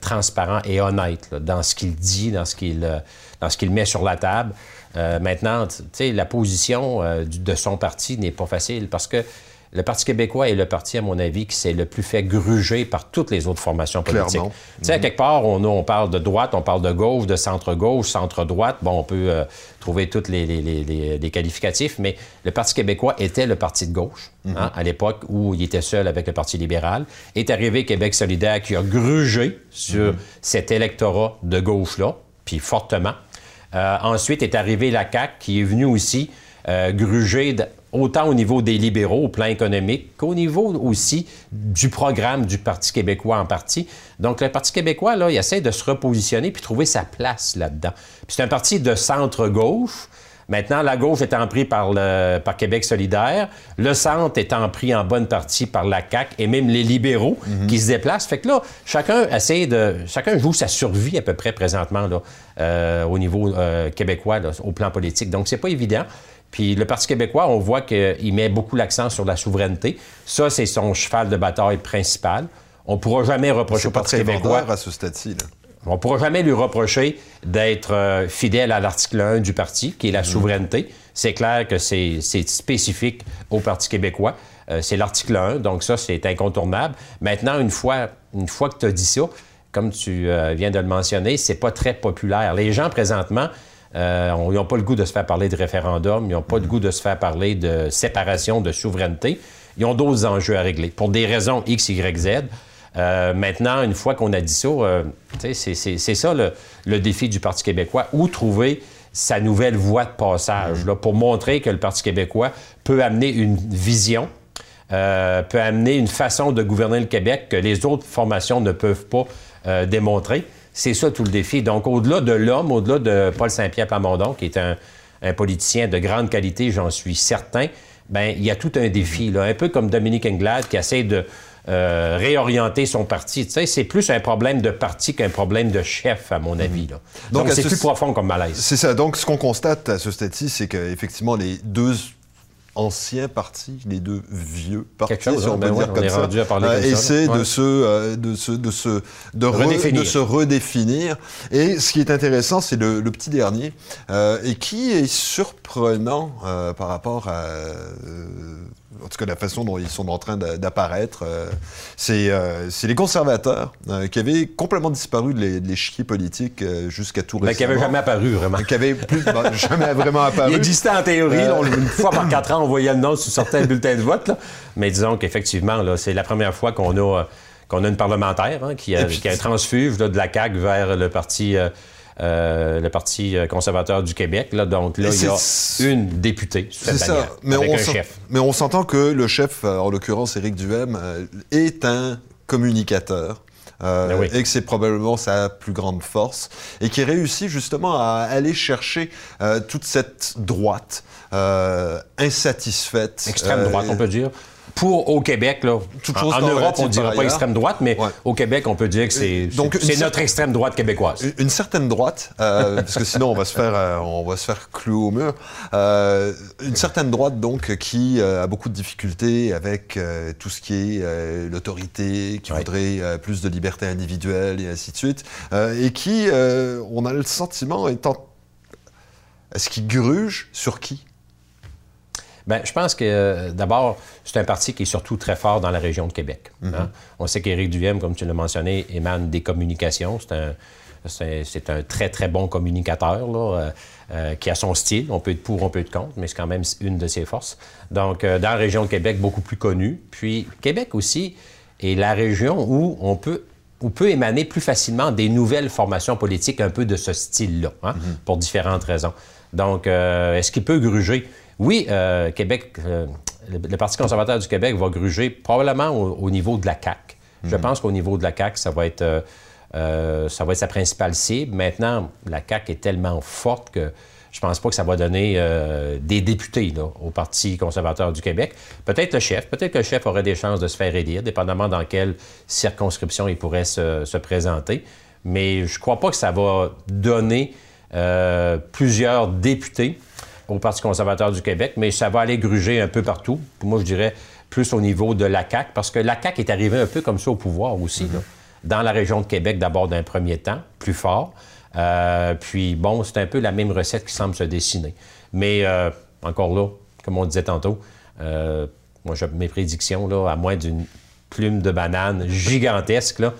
transparent 0.01 0.61
et 0.65 0.81
honnête 0.81 1.35
dans 1.35 1.63
ce 1.63 1.75
qu'il 1.75 1.97
dit, 1.97 2.31
dans 2.31 2.45
ce 2.45 2.55
qu'il 2.55 3.03
dans 3.41 3.51
ce 3.51 3.57
qu'il 3.57 3.71
met 3.71 3.85
sur 3.85 4.03
la 4.03 4.17
table. 4.17 4.53
Euh, 4.97 5.19
maintenant, 5.21 5.67
la 6.01 6.25
position 6.25 7.03
euh, 7.03 7.25
de 7.25 7.55
son 7.55 7.77
parti 7.77 8.17
n'est 8.19 8.31
pas 8.31 8.47
facile 8.47 8.89
parce 8.89 9.07
que 9.07 9.25
le 9.77 9.83
Parti 9.83 10.07
québécois 10.07 10.49
est 10.49 10.55
le 10.55 10.65
parti, 10.65 10.97
à 10.97 11.03
mon 11.03 11.19
avis, 11.19 11.47
qui 11.47 11.55
s'est 11.55 11.75
le 11.75 11.85
plus 11.85 12.03
fait 12.03 12.23
gruger 12.23 12.87
par 12.87 13.11
toutes 13.11 13.31
les 13.31 13.47
autres 13.47 13.61
formations 13.61 14.03
politiques. 14.03 14.41
Tu 14.79 14.87
sais, 14.87 14.95
à 14.95 14.99
quelque 14.99 15.19
part, 15.19 15.45
on, 15.45 15.63
on, 15.63 15.85
parle 15.85 16.09
de 16.09 16.19
droite, 16.19 16.55
on 16.55 16.63
parle 16.63 16.81
de 16.81 16.93
gauche, 16.93 17.27
de 17.27 17.37
centre-gauche, 17.37 18.09
centre-droite. 18.09 18.79
Bon, 18.81 18.99
on 18.99 19.03
peut 19.03 19.29
euh, 19.29 19.45
trouver 19.81 20.09
tous 20.09 20.29
les, 20.29 20.47
les, 20.47 21.31
qualificatifs, 21.31 21.99
mais 21.99 22.17
le 22.45 22.53
Parti 22.53 22.73
québécois 22.73 23.15
était 23.19 23.47
le 23.47 23.57
parti 23.57 23.87
de 23.87 23.93
gauche 23.93 24.31
hein, 24.49 24.51
mhm. 24.51 24.71
à 24.75 24.83
l'époque 24.83 25.25
où 25.29 25.53
il 25.53 25.63
était 25.63 25.83
seul 25.83 26.09
avec 26.09 26.27
le 26.27 26.33
Parti 26.33 26.57
libéral. 26.57 27.05
Est 27.35 27.51
arrivé 27.51 27.85
Québec 27.85 28.15
solidaire 28.15 28.63
qui 28.63 28.77
a 28.77 28.83
grugé 28.83 29.59
sur 29.71 30.15
mhm. 30.15 30.19
cet 30.41 30.71
électorat 30.71 31.37
de 31.43 31.61
gauche-là, 31.61 32.17
puis 32.47 32.61
fortement. 32.61 33.13
Euh, 33.75 33.97
ensuite 34.03 34.43
est 34.43 34.55
arrivé 34.55 34.91
la 34.91 35.11
CAQ, 35.11 35.35
qui 35.39 35.61
est 35.61 35.65
venue 35.65 35.85
aussi 35.85 36.31
euh, 36.69 36.93
gruger 36.93 37.55
autant 37.93 38.27
au 38.27 38.35
niveau 38.35 38.63
des 38.63 38.79
libéraux, 38.79 39.25
au 39.25 39.29
plan 39.29 39.47
économique, 39.47 40.17
qu'au 40.17 40.35
niveau 40.35 40.75
aussi 40.75 41.27
du 41.53 41.89
programme 41.89 42.47
du 42.47 42.59
Parti 42.59 42.93
québécois 42.93 43.39
en 43.39 43.47
partie. 43.47 43.89
Donc, 44.19 44.41
le 44.41 44.51
Parti 44.51 44.73
québécois, 44.73 45.17
là, 45.17 45.31
il 45.31 45.37
essaie 45.37 45.61
de 45.61 45.71
se 45.71 45.85
repositionner 45.85 46.51
puis 46.51 46.63
trouver 46.63 46.87
sa 46.87 47.03
place 47.03 47.57
là-dedans. 47.57 47.93
Puis 48.27 48.37
c'est 48.37 48.43
un 48.43 48.49
parti 48.49 48.81
de 48.81 48.95
centre-gauche, 48.95 50.09
Maintenant, 50.49 50.83
la 50.83 50.97
gauche 50.97 51.23
étant 51.23 51.47
prise 51.49 51.65
par, 51.65 51.93
le, 51.93 52.39
par 52.39 52.57
Québec 52.57 52.85
solidaire, 52.85 53.49
le 53.79 53.95
centre 53.95 54.39
étant 54.39 54.69
pris 54.69 54.95
en 54.95 55.05
bonne 55.05 55.27
partie 55.27 55.67
par 55.67 55.85
la 55.85 56.01
CAQ 56.09 56.35
et 56.39 56.47
même 56.47 56.69
les 56.69 56.85
libéraux 56.85 57.37
mhm. 57.47 57.67
qui 57.67 57.81
se 57.81 57.89
déplacent. 57.89 58.27
Fait 58.27 58.39
que 58.39 58.49
là, 58.49 58.63
chacun 58.85 59.29
essaie 59.29 59.67
de... 59.67 59.97
Chacun 60.07 60.39
joue 60.39 60.53
sa 60.53 60.69
survie 60.69 61.19
à 61.19 61.23
peu 61.23 61.35
près 61.35 61.51
présentement 61.51 62.07
là, 62.07 62.23
euh, 62.61 63.05
au 63.05 63.19
niveau 63.19 63.55
euh, 63.55 63.91
québécois, 63.91 64.41
au 64.63 64.71
plan 64.71 64.91
politique. 64.93 65.31
Donc, 65.31 65.49
c'est 65.49 65.57
pas 65.57 65.69
évident. 65.69 66.05
Puis 66.51 66.75
le 66.75 66.85
Parti 66.85 67.07
québécois, 67.07 67.49
on 67.49 67.59
voit 67.59 67.83
qu'il 67.83 68.33
met 68.35 68.49
beaucoup 68.49 68.77
l'accent 68.77 69.11
sur 69.11 69.25
la 69.25 69.37
souveraineté. 69.37 69.99
Ça, 70.25 70.51
c'est 70.51 70.67
son 70.67 70.95
cheval 70.95 71.29
de 71.29 71.37
bataille 71.37 71.79
principal. 71.79 72.47
On 72.87 72.95
ne 72.95 73.01
pourra 73.01 73.25
jamais 73.25 73.51
reprocher 73.51 73.89
au 73.89 73.91
Parti 73.91 74.17
québécois... 74.17 74.65
à 74.69 74.77
ce 74.77 74.91
stade-ci, 74.91 75.37
on 75.87 75.93
ne 75.93 75.97
pourra 75.99 76.19
jamais 76.19 76.43
lui 76.43 76.53
reprocher 76.53 77.19
d'être 77.45 77.95
euh, 77.95 78.29
fidèle 78.29 78.73
à 78.73 78.81
l'article 78.81 79.21
1 79.21 79.41
du 79.41 79.53
parti, 79.53 79.93
qui 79.93 80.09
est 80.09 80.13
la 80.13 80.21
mhm. 80.21 80.27
souveraineté. 80.27 80.89
C'est 81.15 81.33
clair 81.33 81.67
que 81.67 81.79
c'est 81.79 82.21
spécifique 82.21 83.25
au 83.51 83.61
Parti 83.61 83.89
québécois. 83.89 84.37
Euh, 84.69 84.83
c'est 84.83 84.97
l'article 84.97 85.37
1, 85.37 85.57
donc 85.57 85.83
ça, 85.83 85.97
c'est 85.97 86.27
incontournable. 86.27 86.95
Maintenant, 87.21 87.61
une 87.61 87.71
fois, 87.71 88.09
une 88.35 88.49
fois 88.49 88.69
que 88.69 88.79
tu 88.79 88.87
as 88.87 88.93
dit 88.93 89.07
ça, 89.07 89.23
comme 89.71 89.91
tu 89.91 90.29
euh, 90.29 90.55
viens 90.55 90.71
de 90.71 90.79
le 90.79 90.87
mentionner, 90.87 91.37
c'est 91.37 91.55
pas 91.55 91.71
très 91.71 91.95
populaire. 91.95 92.55
Les 92.55 92.73
gens, 92.73 92.91
présentement, 92.91 93.49
ils 93.95 94.53
n'ont 94.53 94.65
pas 94.65 94.77
le 94.77 94.83
goût 94.83 94.95
de 94.95 95.05
se 95.05 95.13
faire 95.13 95.27
parler 95.27 95.49
de 95.49 95.57
référendum, 95.57 96.27
ils 96.27 96.33
n'ont 96.33 96.43
pas 96.43 96.59
le 96.59 96.67
goût 96.67 96.81
de 96.81 96.91
se 96.91 97.01
faire 97.01 97.19
parler 97.19 97.55
de 97.55 97.89
séparation, 97.91 98.61
de 98.61 98.73
souveraineté. 98.73 99.41
Ils 99.79 99.85
ont 99.85 99.95
d'autres 99.95 100.25
enjeux 100.25 100.57
à 100.57 100.63
régler. 100.63 100.89
Pour 100.89 101.09
des 101.09 101.27
raisons 101.27 101.63
X, 101.67 101.89
Y, 101.89 102.19
Z, 102.19 102.29
euh, 102.97 103.35
maintenant, 103.35 103.83
une 103.83 103.95
fois 103.95 104.15
qu'on 104.15 104.33
a 104.33 104.41
dit 104.41 104.53
ça, 104.53 104.69
euh, 104.69 105.03
c'est 105.53 106.15
ça 106.15 106.35
le, 106.35 106.99
défi 106.99 107.29
du 107.29 107.41
Parti 107.41 107.63
québécois, 107.63 108.07
où 108.13 108.29
trouver 108.29 108.83
sa 109.13 109.41
nouvelle 109.41 109.77
voie 109.77 110.05
de 110.05 110.11
passage, 110.11 110.85
là, 110.85 110.95
pour 110.95 111.15
montrer 111.15 111.61
que 111.61 111.71
le 111.71 111.79
Parti 111.79 112.03
québécois 112.03 112.53
peut 112.85 113.03
amener 113.03 113.29
une 113.29 113.57
vision, 113.57 114.29
euh, 114.93 115.43
peut 115.43 115.61
amener 115.61 115.97
une 115.97 116.07
façon 116.07 116.53
de 116.53 116.63
gouverner 116.63 117.01
le 117.01 117.07
Québec 117.07 117.47
que 117.51 117.57
les 117.57 117.85
autres 117.85 118.07
formations 118.07 118.61
ne 118.61 118.73
peuvent 118.73 119.07
pas 119.07 119.27
démontrer. 119.87 120.45
C'est 120.79 120.93
ça 120.93 121.11
tout 121.11 121.25
le 121.25 121.31
défi. 121.31 121.63
Donc, 121.63 121.87
au-delà 121.87 122.21
de 122.21 122.33
l'homme, 122.33 122.71
au-delà 122.71 122.99
de 122.99 123.31
Paul 123.35 123.49
Saint-Pierre 123.49 123.87
Plamondon, 123.87 124.35
qui 124.35 124.45
est 124.45 124.59
un, 124.59 124.77
un 125.23 125.33
politicien 125.33 125.89
de 125.89 125.99
grande 125.99 126.29
qualité, 126.29 126.71
j'en 126.71 126.91
suis 126.91 127.15
certain, 127.15 127.69
ben 128.11 128.35
il 128.37 128.45
y 128.45 128.51
a 128.51 128.57
tout 128.57 128.73
un 128.77 128.91
défi, 128.91 129.31
là, 129.31 129.45
un 129.45 129.55
peu 129.55 129.71
comme 129.71 129.89
Dominique 129.89 130.27
Anglade 130.27 130.69
qui 130.69 130.77
essaie 130.77 131.03
de 131.03 131.25
euh, 131.69 132.19
réorienter 132.21 132.85
son 132.85 133.07
parti. 133.07 133.47
Tu 133.47 133.53
sais, 133.53 133.65
c'est 133.65 133.85
plus 133.85 134.11
un 134.11 134.21
problème 134.21 134.61
de 134.61 134.71
parti 134.71 135.15
qu'un 135.15 135.31
problème 135.31 135.71
de 135.71 135.83
chef, 135.83 136.31
à 136.31 136.39
mon 136.39 136.61
avis. 136.61 136.87
Là. 136.89 137.01
Donc, 137.33 137.51
c'est 137.51 137.63
plus 137.63 137.79
profond 137.79 138.13
comme 138.13 138.27
malaise. 138.27 138.57
C'est 138.57 138.77
ça. 138.77 138.93
Donc, 138.93 139.17
ce 139.17 139.25
qu'on 139.25 139.39
constate 139.39 139.89
à 139.89 139.99
ce 139.99 140.11
stade-ci, 140.11 140.51
c'est 140.51 140.69
qu'effectivement, 140.69 141.37
les 141.37 141.59
deux 141.65 141.95
anciens 142.77 143.29
partis, 143.29 143.79
les 143.87 144.01
deux 144.01 144.23
vieux 144.31 144.87
partis, 144.99 145.17
si 145.23 145.49
on 145.49 145.59
peut 145.59 145.71
dire 145.71 145.93
comme 145.93 146.09
ça, 146.09 146.29
euh, 146.29 146.83
essaient 146.83 147.27
de, 147.27 147.43
se, 147.43 147.61
euh, 147.61 148.17
de, 148.17 148.35
se, 148.35 148.53
de, 148.53 148.71
se, 148.71 149.03
de, 149.35 149.47
redéfinir. 149.47 150.03
de 150.03 150.07
se 150.07 150.19
redéfinir. 150.19 151.17
Et 151.51 151.81
ce 151.81 151.93
qui 151.93 152.01
est 152.01 152.11
intéressant, 152.11 152.61
c'est 152.61 152.77
le, 152.77 153.03
petit 153.11 153.31
dernier, 153.31 153.73
euh, 154.11 154.39
et 154.45 154.55
qui 154.57 154.93
est 154.93 155.07
surprenant 155.07 156.33
par 156.77 156.89
rapport 156.89 157.29
à 157.29 157.45
en 159.05 159.09
tout 159.09 159.19
cas 159.19 159.27
la 159.27 159.37
façon 159.37 159.65
dont 159.65 159.79
ils 159.79 159.89
sont 159.89 160.09
en 160.09 160.19
train 160.19 160.37
d'apparaître, 160.37 161.25
euh, 161.25 161.47
euh, 162.11 162.67
c'est 162.71 162.87
les 162.87 162.95
conservateurs 162.95 163.73
euh, 163.89 164.07
qui 164.07 164.19
avaient 164.19 164.47
complètement 164.47 164.91
disparu 164.91 165.35
de 165.35 165.61
l'échiquier 165.67 166.05
politique 166.05 166.65
jusqu'à 166.89 167.23
tout 167.23 167.39
récemment. 167.39 167.51
Mais 167.51 167.55
qui 167.55 167.63
n'avaient 167.63 167.81
jamais 167.81 167.99
apparu, 167.99 168.31
vraiment. 168.31 168.59
Qui 168.59 168.75
n'avaient 168.75 168.95
plus, 168.95 169.23
bah, 169.25 169.53
jamais 169.53 169.93
vraiment 169.93 170.23
apparu. 170.23 170.53
Il 170.53 170.57
existait 170.57 170.91
en 170.91 171.03
théorie, 171.03 171.45
une 171.77 171.87
fois 171.87 172.11
par 172.11 172.29
quatre 172.29 172.53
ans, 172.55 172.63
on 172.63 172.69
voyait 172.69 172.93
le 172.93 173.01
nom 173.01 173.17
sur 173.17 173.31
certains 173.31 173.65
bulletins 173.65 173.97
de 173.97 174.03
vote, 174.03 174.31
mais 174.77 174.91
disons 174.91 175.17
qu'effectivement, 175.17 175.97
c'est 175.97 176.15
la 176.15 176.23
première 176.23 176.55
fois 176.55 176.73
qu'on 176.73 176.97
a, 176.97 177.25
qu'on 177.69 177.85
a 177.85 177.89
une 177.89 177.97
parlementaire 177.97 178.65
hein, 178.65 178.75
qui, 178.75 178.97
a, 178.97 179.05
qui 179.05 179.29
a 179.29 179.37
transfuge 179.37 179.97
de 179.97 180.17
la 180.17 180.33
CAQ 180.33 180.59
vers 180.59 180.97
le 180.97 181.11
parti... 181.11 181.57
Euh, 182.19 182.81
le 182.81 182.89
Parti 182.89 183.37
conservateur 183.51 184.03
du 184.03 184.15
Québec. 184.15 184.49
Là, 184.53 184.65
donc 184.65 184.97
là, 184.97 185.11
il 185.13 185.23
y 185.23 185.27
a 185.89 185.91
une 185.91 186.09
députée 186.21 186.69
C'est 186.73 186.97
ça. 186.97 187.29
Mais 187.43 187.57
avec 187.57 187.71
on 187.71 187.75
un 187.75 187.79
chef. 187.79 188.15
Mais 188.31 188.39
on 188.39 188.55
s'entend 188.55 188.85
que 188.85 188.97
le 188.97 189.27
chef, 189.27 189.65
euh, 189.65 189.79
en 189.79 189.91
l'occurrence 189.91 190.35
Éric 190.37 190.55
Duhem, 190.55 190.99
euh, 191.01 191.27
est 191.51 191.85
un 191.85 192.19
communicateur. 192.47 193.43
Ben 193.79 194.23
et 194.33 194.43
que 194.43 194.49
c'est 194.49 194.63
probablement 194.63 195.19
sa 195.19 195.51
plus 195.51 195.75
grande 195.75 196.03
force, 196.03 196.49
et 196.81 196.89
qui 196.89 197.05
réussit 197.05 197.51
justement 197.51 198.01
à 198.01 198.27
aller 198.31 198.55
chercher 198.55 199.11
toute 199.69 199.85
cette 199.85 200.37
droite 200.39 201.05
insatisfaite. 202.17 203.27
Extrême 203.29 203.65
droite, 203.65 203.85
on 203.91 203.97
peut 203.97 204.09
dire 204.09 204.31
pour 204.77 205.09
au 205.09 205.23
Québec, 205.23 205.65
là, 205.65 205.79
en, 206.15 206.41
Europe, 206.43 206.77
on 206.79 206.85
ne 206.85 206.89
dira 206.89 207.13
pas 207.13 207.25
extrême 207.25 207.55
droite, 207.55 207.79
mais 207.81 207.97
au 208.25 208.35
Québec, 208.35 208.69
on 208.69 208.77
peut 208.77 208.89
dire 208.89 209.09
que 209.09 209.15
c'est 209.15 209.49
notre 209.99 210.21
extrême 210.21 210.53
droite 210.53 210.77
québécoise. 210.77 211.25
Une, 211.39 211.49
certaine 211.49 211.89
droite, 211.89 212.33
euh, 212.41 212.77
parce 212.83 212.97
que 212.97 213.05
sinon 213.05 213.31
on 213.31 213.35
va 213.35 213.47
se 213.47 213.55
faire, 213.55 213.75
euh, 213.75 213.99
on 213.99 214.23
va 214.23 214.37
se 214.37 214.45
faire 214.45 214.71
clouer 214.71 215.07
au 215.07 215.11
mur. 215.11 215.35
Euh, 215.73 216.35
une 216.61 216.77
certaine 216.77 217.11
droite, 217.11 217.41
donc, 217.41 217.77
qui 217.77 218.21
a 218.21 218.47
beaucoup 218.47 218.69
de 218.69 218.75
difficultés 218.75 219.55
avec 219.55 219.99
tout 220.39 220.51
ce 220.51 220.61
qui 220.61 220.99
est 220.99 221.49
l'autorité, 221.51 222.41
qui 222.43 222.53
voudrait 222.53 223.19
plus 223.19 223.41
de 223.41 223.49
liberté 223.49 223.87
individuelle 223.87 224.61
et 224.61 224.69
ainsi 224.69 224.93
de 224.93 224.97
suite, 224.99 225.25
et 225.53 225.91
qui, 225.93 226.29
on 226.31 227.07
a 227.07 227.13
le 227.13 227.23
sentiment, 227.23 227.89
étant... 227.89 228.27
Est-ce 229.55 229.71
qu'il 229.71 229.87
gruge 229.87 230.51
sur 230.53 230.81
qui? 230.81 231.07
Bien, 232.47 232.61
je 232.63 232.73
pense 232.73 232.95
que 232.95 233.05
euh, 233.05 233.51
d'abord, 233.51 233.99
c'est 234.25 234.39
un 234.39 234.45
parti 234.45 234.73
qui 234.73 234.85
est 234.85 234.87
surtout 234.87 235.17
très 235.17 235.35
fort 235.35 235.61
dans 235.61 235.71
la 235.71 235.81
région 235.81 236.07
de 236.07 236.13
Québec. 236.13 236.53
Hein. 236.63 236.71
Mm-hmm. 236.71 236.89
On 237.19 237.27
sait 237.27 237.41
qu'Éric 237.41 237.71
Duhem, 237.71 237.99
comme 237.99 238.15
tu 238.15 238.25
l'as 238.25 238.35
mentionné, 238.35 238.87
émane 238.91 239.31
des 239.31 239.41
communications. 239.41 240.21
C'est 240.21 240.33
un, 240.33 240.55
c'est 241.43 241.71
un 241.71 241.83
très, 241.83 242.09
très 242.09 242.29
bon 242.29 242.47
communicateur 242.47 243.27
là, 243.27 243.39
euh, 243.59 243.71
euh, 244.13 244.35
qui 244.37 244.49
a 244.49 244.55
son 244.55 244.75
style. 244.75 245.07
On 245.11 245.19
peut 245.19 245.33
être 245.33 245.43
pour, 245.43 245.63
on 245.65 245.71
peut 245.71 245.81
être 245.81 245.91
contre, 245.91 246.13
mais 246.17 246.29
c'est 246.29 246.37
quand 246.37 246.47
même 246.47 246.63
une 246.81 246.99
de 246.99 247.09
ses 247.09 247.25
forces. 247.25 247.59
Donc, 247.91 248.25
dans 248.25 248.41
la 248.41 248.57
région 248.57 248.85
de 248.85 248.89
Québec, 248.89 249.21
beaucoup 249.21 249.41
plus 249.41 249.57
connue. 249.57 250.01
Puis, 250.13 250.47
Québec 250.61 250.95
aussi 250.95 251.35
est 251.81 251.97
la 251.97 252.15
région 252.15 252.65
où 252.69 252.97
on 253.01 253.17
peut, 253.17 253.45
peut 253.95 254.09
émaner 254.09 254.45
plus 254.45 254.61
facilement 254.61 255.11
des 255.11 255.29
nouvelles 255.29 255.69
formations 255.69 256.17
politiques 256.17 256.61
un 256.61 256.71
peu 256.71 256.85
de 256.85 256.95
ce 256.95 257.13
style-là, 257.13 257.73
hein, 257.83 257.93
mm-hmm. 257.93 258.25
pour 258.25 258.37
différentes 258.37 258.85
raisons. 258.85 259.13
Donc, 259.53 259.87
est-ce 259.87 260.53
qu'il 260.53 260.65
peut 260.65 260.79
gruger? 260.79 261.29
Oui, 261.59 261.87
euh, 261.89 262.31
Québec, 262.33 262.73
euh, 262.85 263.07
le, 263.49 263.77
Parti 263.77 263.97
conservateur 263.97 264.39
du 264.39 264.47
Québec 264.47 264.77
va 264.77 264.89
gruger 264.89 265.31
probablement 265.31 265.89
au, 265.89 266.31
niveau 266.31 266.59
de 266.59 266.67
la 266.67 266.77
CAQ. 266.83 267.17
Je 267.45 267.57
mhm. 267.57 267.63
pense 267.63 267.81
qu'au 267.81 267.93
niveau 267.93 268.19
de 268.19 268.23
la 268.23 268.35
CAQ, 268.37 268.57
ça 268.59 268.71
va 268.71 268.87
être... 268.87 269.03
Euh, 269.75 270.29
ça 270.29 270.45
va 270.45 270.53
être 270.53 270.59
sa 270.59 270.69
principale 270.69 271.15
cible. 271.15 271.55
Maintenant, 271.55 272.11
la 272.27 272.41
CAQ 272.47 272.73
est 272.73 272.81
tellement 272.81 273.21
forte 273.21 273.71
que 273.71 273.93
je 274.31 274.41
pense 274.41 274.59
pas 274.61 274.69
que 274.69 274.75
ça 274.75 274.85
va 274.85 274.97
donner 274.97 275.41
des 276.01 276.21
députés 276.21 276.73
au 276.79 277.11
Parti 277.11 277.57
conservateur 277.57 278.13
du 278.13 278.21
Québec. 278.21 278.55
Peut-être 278.85 279.15
le 279.15 279.21
chef, 279.21 279.49
peut-être 279.49 279.73
que 279.73 279.79
le 279.79 279.85
chef 279.85 280.07
aurait 280.07 280.23
des 280.23 280.35
chances 280.35 280.61
de 280.61 280.69
se 280.69 280.77
faire 280.77 280.95
élire, 280.95 281.23
dépendamment 281.23 281.69
dans 281.69 281.85
quelle 281.85 282.17
circonscription 282.47 283.29
il 283.29 283.37
pourrait 283.37 283.65
se, 283.65 284.17
présenter. 284.19 284.85
Mais 285.25 285.67
je 285.67 285.79
crois 285.79 286.01
pas 286.01 286.11
que 286.11 286.17
ça 286.17 286.33
va 286.33 286.71
donner 286.87 287.55
plusieurs 288.73 289.29
députés 289.29 289.99
au 290.49 290.59
Parti 290.59 290.83
conservateur 290.83 291.33
du 291.33 291.43
Québec, 291.43 291.75
mais 291.77 291.91
ça 291.91 292.09
va 292.09 292.21
aller 292.21 292.39
gruger 292.39 292.81
un 292.81 292.89
peu 292.89 293.03
partout. 293.03 293.41
Moi, 293.63 293.81
je 293.81 293.85
dirais 293.85 294.15
plus 294.51 294.73
au 294.73 294.81
niveau 294.81 295.15
de 295.15 295.25
la 295.25 295.49
CAQ, 295.49 295.71
parce 295.75 295.91
que 295.91 295.99
la 295.99 296.21
CAQ 296.21 296.41
est 296.41 296.51
arrivée 296.51 296.81
un 296.81 296.87
peu 296.87 297.01
comme 297.01 297.19
ça 297.19 297.31
au 297.31 297.37
pouvoir 297.37 297.81
aussi, 297.81 298.05
mhm. 298.05 298.23
dans 298.65 298.83
la 298.83 298.93
région 298.93 299.21
de 299.21 299.27
Québec 299.27 299.59
d'abord 299.59 299.89
d'un 299.89 300.03
premier 300.03 300.39
temps, 300.39 300.61
plus 300.79 300.95
fort. 300.95 301.35
Euh, 301.77 302.35
puis 302.35 302.75
bon, 302.75 303.03
c'est 303.03 303.19
un 303.19 303.27
peu 303.27 303.39
la 303.39 303.53
même 303.53 303.71
recette 303.71 304.05
qui 304.05 304.15
semble 304.15 304.35
se 304.35 304.45
dessiner. 304.45 304.95
Mais 305.33 305.65
euh, 305.65 305.91
encore 306.23 306.55
là, 306.55 306.69
comme 307.05 307.19
on 307.19 307.27
disait 307.27 307.43
tantôt, 307.43 307.81
euh, 308.21 308.67
moi, 309.05 309.15
mes 309.35 309.49
prédictions, 309.49 310.09
là, 310.09 310.31
à 310.31 310.37
moins 310.37 310.57
d'une 310.57 310.87
plume 311.29 311.61
de 311.61 311.71
banane 311.71 312.27
gigantesque, 312.29 313.19
là, 313.19 313.33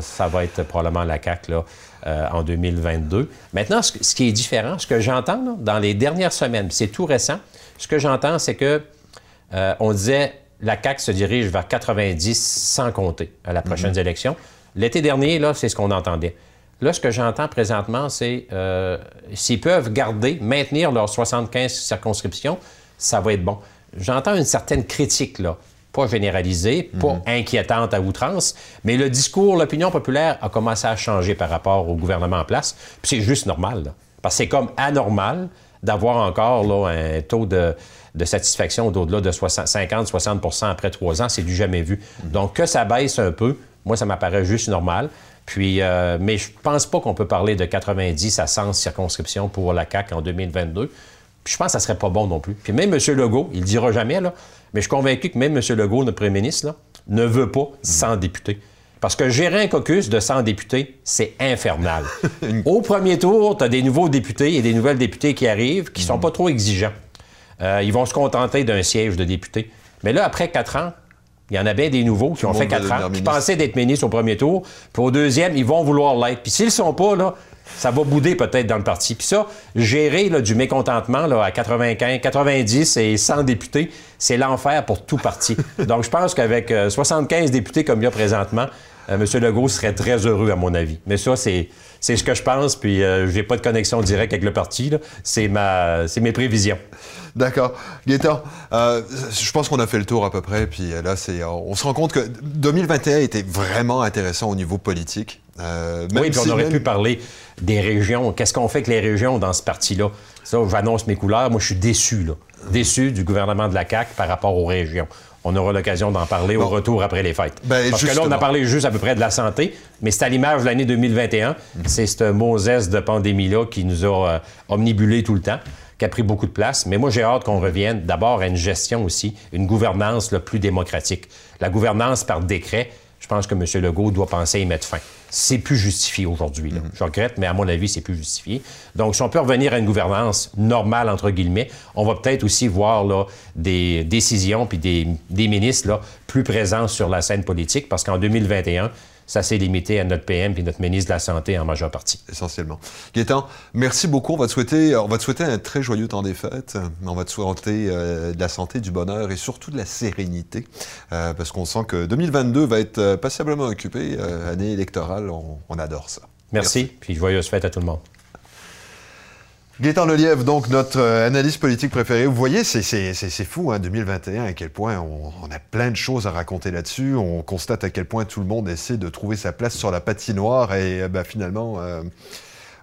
ça 0.00 0.28
va 0.28 0.44
être 0.44 0.62
probablement 0.62 1.02
la 1.02 1.20
CAQ 1.20 1.50
là, 1.50 1.64
euh, 2.06 2.28
en 2.32 2.42
2022. 2.42 3.28
Maintenant, 3.52 3.82
ce, 3.82 4.14
qui 4.14 4.28
est 4.28 4.32
différent, 4.32 4.78
ce 4.78 4.86
que 4.86 5.00
j'entends 5.00 5.56
dans 5.58 5.78
les 5.78 5.92
dernières 5.94 6.32
semaines, 6.32 6.68
c'est 6.70 6.88
tout 6.88 7.04
récent, 7.04 7.38
ce 7.78 7.88
que 7.88 7.98
j'entends, 7.98 8.38
c'est 8.38 8.54
que 8.54 8.82
euh, 9.54 9.74
on 9.80 9.92
disait 9.92 10.34
la 10.60 10.80
CAQ 10.80 11.00
se 11.00 11.10
dirige 11.10 11.46
vers 11.46 11.66
90 11.66 12.34
sans 12.34 12.92
compter 12.92 13.32
à 13.44 13.52
la 13.52 13.62
prochaine 13.62 13.92
mhm. 13.92 13.98
élection. 13.98 14.36
L'été 14.74 15.02
dernier, 15.02 15.38
là, 15.38 15.52
c'est 15.52 15.68
ce 15.68 15.76
qu'on 15.76 15.90
entendait. 15.90 16.36
Là, 16.80 16.92
ce 16.92 17.00
que 17.00 17.10
j'entends 17.10 17.48
présentement, 17.48 18.08
c'est 18.08 18.46
euh, 18.52 18.98
s'ils 19.34 19.60
peuvent 19.60 19.92
garder, 19.92 20.38
maintenir 20.40 20.92
leurs 20.92 21.08
75 21.08 21.72
circonscriptions, 21.72 22.58
ça 22.98 23.20
va 23.20 23.32
être 23.32 23.44
bon. 23.44 23.58
J'entends 23.96 24.36
une 24.36 24.44
certaine 24.44 24.84
critique, 24.84 25.38
là 25.38 25.56
pas 25.96 26.06
généralisée, 26.06 26.82
pas 26.82 27.14
mhm. 27.14 27.22
inquiétante 27.26 27.94
à 27.94 28.00
outrance, 28.00 28.54
mais 28.84 28.98
le 28.98 29.08
discours, 29.08 29.56
l'opinion 29.56 29.90
populaire 29.90 30.36
a 30.42 30.50
commencé 30.50 30.86
à 30.86 30.94
changer 30.94 31.34
par 31.34 31.48
rapport 31.48 31.88
au 31.88 31.94
gouvernement 31.94 32.36
en 32.36 32.44
place. 32.44 32.76
Puis 33.00 33.16
c'est 33.16 33.22
juste 33.22 33.46
normal, 33.46 33.94
parce 34.20 34.34
que 34.34 34.44
c'est 34.44 34.48
comme 34.48 34.68
anormal 34.76 35.48
d'avoir 35.82 36.18
encore 36.28 36.64
là, 36.64 36.90
un 36.90 37.22
taux 37.22 37.46
de, 37.46 37.74
satisfaction 38.24 38.88
au-delà 38.88 39.22
de 39.22 39.30
50-60% 39.30 40.70
après 40.70 40.90
trois 40.90 41.22
ans, 41.22 41.30
c'est 41.30 41.42
du 41.42 41.54
jamais 41.54 41.82
vu. 41.82 42.00
Mhm. 42.24 42.30
Donc 42.30 42.52
que 42.52 42.66
ça 42.66 42.84
baisse 42.84 43.18
un 43.18 43.32
peu, 43.32 43.56
moi, 43.86 43.96
ça 43.96 44.04
m'apparaît 44.04 44.44
juste 44.44 44.68
normal. 44.68 45.08
Puis, 45.46 45.80
euh, 45.80 46.18
mais 46.20 46.36
je 46.36 46.50
pense 46.62 46.86
pas 46.86 47.00
qu'on 47.00 47.14
peut 47.14 47.28
parler 47.28 47.54
de 47.54 47.64
90 47.64 48.38
à 48.40 48.46
100 48.46 48.72
circonscriptions 48.74 49.48
pour 49.48 49.72
la 49.72 49.86
CAQ 49.90 50.14
en 50.14 50.20
2022. 50.20 50.90
Puis 51.46 51.52
je 51.52 51.58
pense 51.58 51.66
que 51.66 51.72
ça 51.72 51.78
serait 51.78 51.96
pas 51.96 52.08
bon 52.08 52.26
non 52.26 52.40
plus. 52.40 52.54
Puis 52.54 52.72
même 52.72 52.92
M. 52.92 52.98
Legault, 53.14 53.50
il 53.52 53.60
le 53.60 53.66
dira 53.66 53.92
jamais, 53.92 54.20
là, 54.20 54.34
mais 54.74 54.80
je 54.80 54.86
suis 54.86 54.90
convaincu 54.90 55.30
que 55.30 55.38
même 55.38 55.56
M. 55.56 55.62
Legault, 55.76 56.02
notre 56.02 56.16
premier 56.16 56.40
ministre, 56.40 56.74
ne 57.06 57.22
veut 57.22 57.52
pas 57.52 57.68
100 57.82 58.16
députés. 58.16 58.58
Parce 59.00 59.14
que 59.14 59.28
gérer 59.28 59.62
un 59.62 59.68
caucus 59.68 60.08
de 60.08 60.18
100 60.18 60.42
députés, 60.42 60.98
c'est 61.04 61.34
infernal. 61.38 62.02
Au 62.64 62.80
premier 62.82 63.16
tour, 63.20 63.56
tu 63.56 63.62
as 63.62 63.68
des 63.68 63.84
nouveaux 63.84 64.08
députés 64.08 64.56
et 64.56 64.62
des 64.62 64.74
nouvelles 64.74 64.98
députés 64.98 65.34
qui 65.34 65.46
arrivent 65.46 65.92
qui 65.92 66.02
sont 66.02 66.18
pas 66.18 66.32
trop 66.32 66.48
exigeants. 66.48 66.90
Euh, 67.62 67.80
ils 67.84 67.92
vont 67.92 68.06
se 68.06 68.12
contenter 68.12 68.64
d'un 68.64 68.82
siège 68.82 69.16
de 69.16 69.22
député. 69.22 69.70
Mais 70.02 70.12
là, 70.12 70.24
après 70.24 70.50
quatre 70.50 70.74
ans, 70.74 70.94
il 71.52 71.56
y 71.56 71.60
en 71.60 71.66
a 71.66 71.74
bien 71.74 71.90
des 71.90 72.02
nouveaux 72.02 72.32
qui 72.32 72.44
ont 72.44 72.54
fait 72.54 72.66
quatre 72.66 72.90
ans, 72.90 73.08
qui 73.08 73.22
pensaient 73.22 73.54
d'être 73.54 73.76
ministres 73.76 74.04
au 74.04 74.08
premier 74.08 74.36
tour, 74.36 74.62
puis 74.92 75.00
au 75.00 75.12
deuxième, 75.12 75.56
ils 75.56 75.64
vont 75.64 75.84
vouloir 75.84 76.16
l'être. 76.16 76.42
Puis 76.42 76.50
s'ils 76.50 76.66
ne 76.66 76.70
sont 76.70 76.92
pas, 76.92 77.14
là, 77.14 77.36
ça 77.76 77.90
va 77.90 78.04
bouder 78.04 78.34
peut-être 78.34 78.66
dans 78.66 78.78
le 78.78 78.84
parti. 78.84 79.14
Puis 79.14 79.26
ça, 79.26 79.46
gérer 79.74 80.30
du 80.40 80.54
mécontentement 80.54 81.26
là, 81.26 81.42
à 81.42 81.50
95, 81.50 82.20
90 82.20 82.96
et 82.96 83.16
100 83.16 83.42
députés, 83.42 83.90
c'est 84.18 84.36
l'enfer 84.36 84.84
pour 84.84 85.04
tout 85.04 85.18
parti. 85.18 85.56
Donc, 85.78 86.04
je 86.04 86.10
pense 86.10 86.34
qu'avec 86.34 86.72
75 86.88 87.48
euh, 87.48 87.52
députés 87.52 87.84
comme 87.84 88.00
il 88.00 88.04
y 88.04 88.08
a 88.08 88.10
présentement, 88.10 88.66
M. 89.08 89.24
Legault 89.40 89.68
serait 89.68 89.94
très 89.94 90.26
heureux, 90.26 90.50
à 90.50 90.56
mon 90.56 90.74
avis. 90.74 90.98
Mais 91.06 91.16
ça, 91.16 91.36
c'est, 91.36 91.68
c'est 92.00 92.16
ce 92.16 92.24
que 92.24 92.34
je 92.34 92.42
pense, 92.42 92.76
puis 92.76 93.02
euh, 93.02 93.28
je 93.28 93.34
n'ai 93.34 93.42
pas 93.42 93.56
de 93.56 93.62
connexion 93.62 94.00
directe 94.02 94.32
avec 94.32 94.44
le 94.44 94.52
parti. 94.52 94.90
C'est, 95.22 95.48
ma, 95.48 96.08
c'est 96.08 96.20
mes 96.20 96.32
prévisions. 96.32 96.78
D'accord. 97.34 97.72
Gaëtan, 98.06 98.42
je 98.72 99.52
pense 99.52 99.68
qu'on 99.68 99.78
a 99.78 99.86
fait 99.86 99.98
le 99.98 100.06
tour 100.06 100.24
à 100.24 100.30
peu 100.30 100.40
près, 100.40 100.66
puis 100.66 100.92
là, 101.04 101.16
c'est, 101.16 101.44
on 101.44 101.74
se 101.74 101.84
rend 101.84 101.92
compte 101.92 102.12
que 102.12 102.20
2021 102.42 103.18
était 103.18 103.44
vraiment 103.46 104.02
intéressant 104.02 104.50
au 104.50 104.54
niveau 104.54 104.78
politique. 104.78 105.42
Euh, 105.60 106.06
oui, 106.14 106.30
puis 106.30 106.40
on 106.46 106.50
aurait 106.50 106.68
pu 106.68 106.80
parler 106.80 107.20
des 107.60 107.80
régions. 107.80 108.32
Qu'est-ce 108.32 108.52
qu'on 108.52 108.68
fait 108.68 108.78
avec 108.78 108.88
les 108.88 109.00
régions 109.00 109.38
dans 109.38 109.52
ce 109.52 109.62
parti-là? 109.62 110.10
Ça, 110.44 110.58
j'annonce 110.70 111.06
mes 111.06 111.16
couleurs. 111.16 111.50
Moi, 111.50 111.60
je 111.60 111.66
suis 111.66 111.74
déçu, 111.74 112.24
là. 112.24 112.34
Déçu 112.70 113.12
du 113.12 113.24
gouvernement 113.24 113.68
de 113.68 113.74
la 113.74 113.88
CAQ 113.88 114.14
par 114.16 114.28
rapport 114.28 114.56
aux 114.56 114.66
régions. 114.66 115.06
On 115.48 115.54
aura 115.54 115.72
l'occasion 115.72 116.10
d'en 116.10 116.26
parler 116.26 116.56
au 116.56 116.66
retour 116.66 117.04
après 117.04 117.22
les 117.22 117.32
fêtes. 117.32 117.60
Ben, 117.62 117.88
Parce 117.88 118.04
que 118.04 118.16
là, 118.16 118.22
on 118.24 118.32
a 118.32 118.38
parlé 118.38 118.64
juste 118.64 118.84
à 118.84 118.90
peu 118.90 118.98
près 118.98 119.14
de 119.14 119.20
la 119.20 119.30
santé, 119.30 119.76
mais 120.02 120.10
c'est 120.10 120.24
à 120.24 120.28
l'image 120.28 120.62
de 120.62 120.66
l'année 120.66 120.84
2021. 120.84 121.54
C'est 121.86 122.08
cette 122.08 122.22
Moses 122.22 122.88
de 122.88 122.98
pandémie-là 122.98 123.64
qui 123.66 123.84
nous 123.84 124.04
a 124.04 124.28
euh, 124.28 124.38
omnibulé 124.68 125.22
tout 125.22 125.34
le 125.34 125.40
temps 125.40 125.60
qui 125.98 126.04
a 126.04 126.08
pris 126.08 126.24
beaucoup 126.24 126.46
de 126.46 126.50
place. 126.50 126.84
Mais 126.86 126.98
moi, 126.98 127.10
j'ai 127.10 127.22
hâte 127.22 127.44
qu'on 127.44 127.60
revienne 127.60 128.04
d'abord 128.04 128.40
à 128.40 128.48
une 128.48 128.56
gestion 128.56 129.04
aussi, 129.04 129.36
une 129.52 129.68
gouvernance 129.68 130.34
plus 130.44 130.58
démocratique. 130.58 131.28
La 131.60 131.70
gouvernance 131.70 132.24
par 132.24 132.40
décret, 132.40 132.90
je 133.26 133.28
pense 133.28 133.48
que 133.48 133.54
M. 133.56 133.82
Legault 133.82 134.12
doit 134.12 134.28
penser 134.28 134.58
à 134.58 134.60
y 134.60 134.66
mettre 134.66 134.86
fin. 134.86 134.98
C'est 135.30 135.58
plus 135.58 135.76
justifié 135.76 136.26
aujourd'hui. 136.26 136.70
Mhm. 136.70 136.90
Je 136.94 137.02
regrette, 137.02 137.38
mais 137.38 137.46
à 137.46 137.52
mon 137.52 137.66
avis, 137.66 137.88
c'est 137.88 138.00
plus 138.00 138.14
justifié. 138.14 138.62
Donc, 138.94 139.16
si 139.16 139.22
on 139.22 139.28
peut 139.28 139.40
revenir 139.40 139.72
à 139.72 139.80
une 139.80 139.84
gouvernance 139.84 140.52
normale, 140.56 141.08
entre 141.08 141.30
guillemets, 141.30 141.68
on 141.96 142.06
va 142.06 142.14
peut-être 142.14 142.44
aussi 142.44 142.68
voir 142.68 143.02
là, 143.02 143.24
des 143.56 144.04
décisions 144.04 144.66
puis 144.66 144.78
des, 144.78 145.08
des 145.28 145.48
ministres 145.48 145.88
là, 145.88 146.00
plus 146.28 146.44
présents 146.44 146.86
sur 146.86 147.08
la 147.08 147.20
scène 147.20 147.42
politique, 147.42 147.88
parce 147.88 148.04
qu'en 148.04 148.16
2021, 148.16 148.92
ça 149.26 149.42
s'est 149.42 149.58
limité 149.58 150.00
à 150.00 150.04
notre 150.04 150.24
PM 150.24 150.54
et 150.56 150.62
notre 150.62 150.80
ministre 150.80 151.08
de 151.08 151.14
la 151.14 151.18
Santé 151.18 151.58
en 151.58 151.64
majeure 151.64 151.90
partie. 151.90 152.22
Essentiellement. 152.30 152.78
Gaétan, 153.14 153.46
merci 153.74 154.06
beaucoup. 154.06 154.34
On 154.34 154.36
va 154.36 154.46
te 154.46 154.52
souhaiter, 154.52 154.96
on 154.96 155.08
va 155.08 155.18
te 155.18 155.22
souhaiter 155.22 155.44
un 155.44 155.58
très 155.58 155.82
joyeux 155.82 156.08
temps 156.08 156.22
des 156.22 156.34
fêtes. 156.34 156.78
On 157.04 157.14
va 157.14 157.24
te 157.24 157.30
souhaiter 157.30 157.88
euh, 157.90 158.32
de 158.32 158.40
la 158.40 158.48
santé, 158.48 158.80
du 158.80 158.90
bonheur 158.90 159.30
et 159.30 159.36
surtout 159.36 159.70
de 159.70 159.76
la 159.76 159.84
sérénité, 159.84 160.66
euh, 161.12 161.34
parce 161.34 161.52
qu'on 161.52 161.64
sent 161.64 161.84
que 161.88 162.06
2022 162.06 162.64
va 162.64 162.80
être 162.80 162.98
euh, 162.98 163.16
passablement 163.16 163.64
occupé. 163.64 164.18
année 164.50 164.72
électorale, 164.72 165.30
on, 165.30 165.78
adore 165.78 166.08
ça. 166.08 166.22
Merci, 166.52 166.78
merci. 166.78 166.96
puis 167.00 167.14
joyeuse 167.14 167.48
fête 167.48 167.64
à 167.64 167.70
tout 167.70 167.80
le 167.80 167.86
monde. 167.86 167.98
Gaëtan 169.78 170.06
Lelièvre, 170.06 170.42
donc 170.42 170.70
notre 170.70 170.98
euh, 170.98 171.26
analyste 171.26 171.60
politique 171.60 171.90
préféré. 171.90 172.24
Vous 172.24 172.34
voyez, 172.34 172.64
c'est 172.64 173.44
fou, 173.44 173.72
hein, 173.72 173.78
2021, 173.78 174.44
à 174.44 174.52
quel 174.54 174.70
point 174.70 174.98
on, 174.98 175.50
a 175.50 175.58
plein 175.58 175.90
de 175.90 175.96
choses 175.96 176.26
à 176.26 176.30
raconter 176.30 176.70
là-dessus. 176.70 177.14
On 177.14 177.42
constate 177.42 177.84
à 177.84 177.90
quel 177.90 178.06
point 178.06 178.24
tout 178.24 178.40
le 178.40 178.46
monde 178.46 178.70
essaie 178.70 178.96
de 178.96 179.10
trouver 179.10 179.36
sa 179.36 179.52
place 179.52 179.74
sur 179.74 179.90
la 179.90 180.00
patinoire 180.00 180.74
et 180.74 181.02
euh, 181.02 181.08
bah, 181.08 181.24
finalement, 181.24 181.78
euh, 181.82 182.02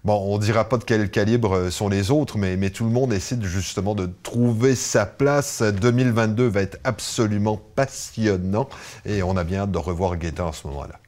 bon, 0.04 0.22
on 0.24 0.38
dira 0.38 0.70
pas 0.70 0.78
de 0.78 0.84
quel 0.84 1.10
calibre 1.10 1.72
sont 1.72 1.90
les 1.90 2.12
autres, 2.12 2.38
mais, 2.38 2.58
mais 2.58 2.70
tout 2.70 2.84
le 2.84 2.92
monde 2.92 3.12
essaie 3.12 3.38
justement 3.42 3.96
de 3.96 4.08
trouver 4.22 4.76
sa 4.76 5.08
place. 5.08 5.64
2022 5.64 6.46
va 6.46 6.62
être 6.62 6.78
absolument 6.84 7.60
passionnant 7.76 8.70
et 9.08 9.24
on 9.24 9.36
a 9.36 9.44
bien 9.44 9.62
hâte 9.62 9.72
de 9.72 9.80
revoir 9.80 10.16
Gaëtan 10.16 10.50
à 10.50 10.54
ce 10.54 10.68
moment-là. 10.68 11.00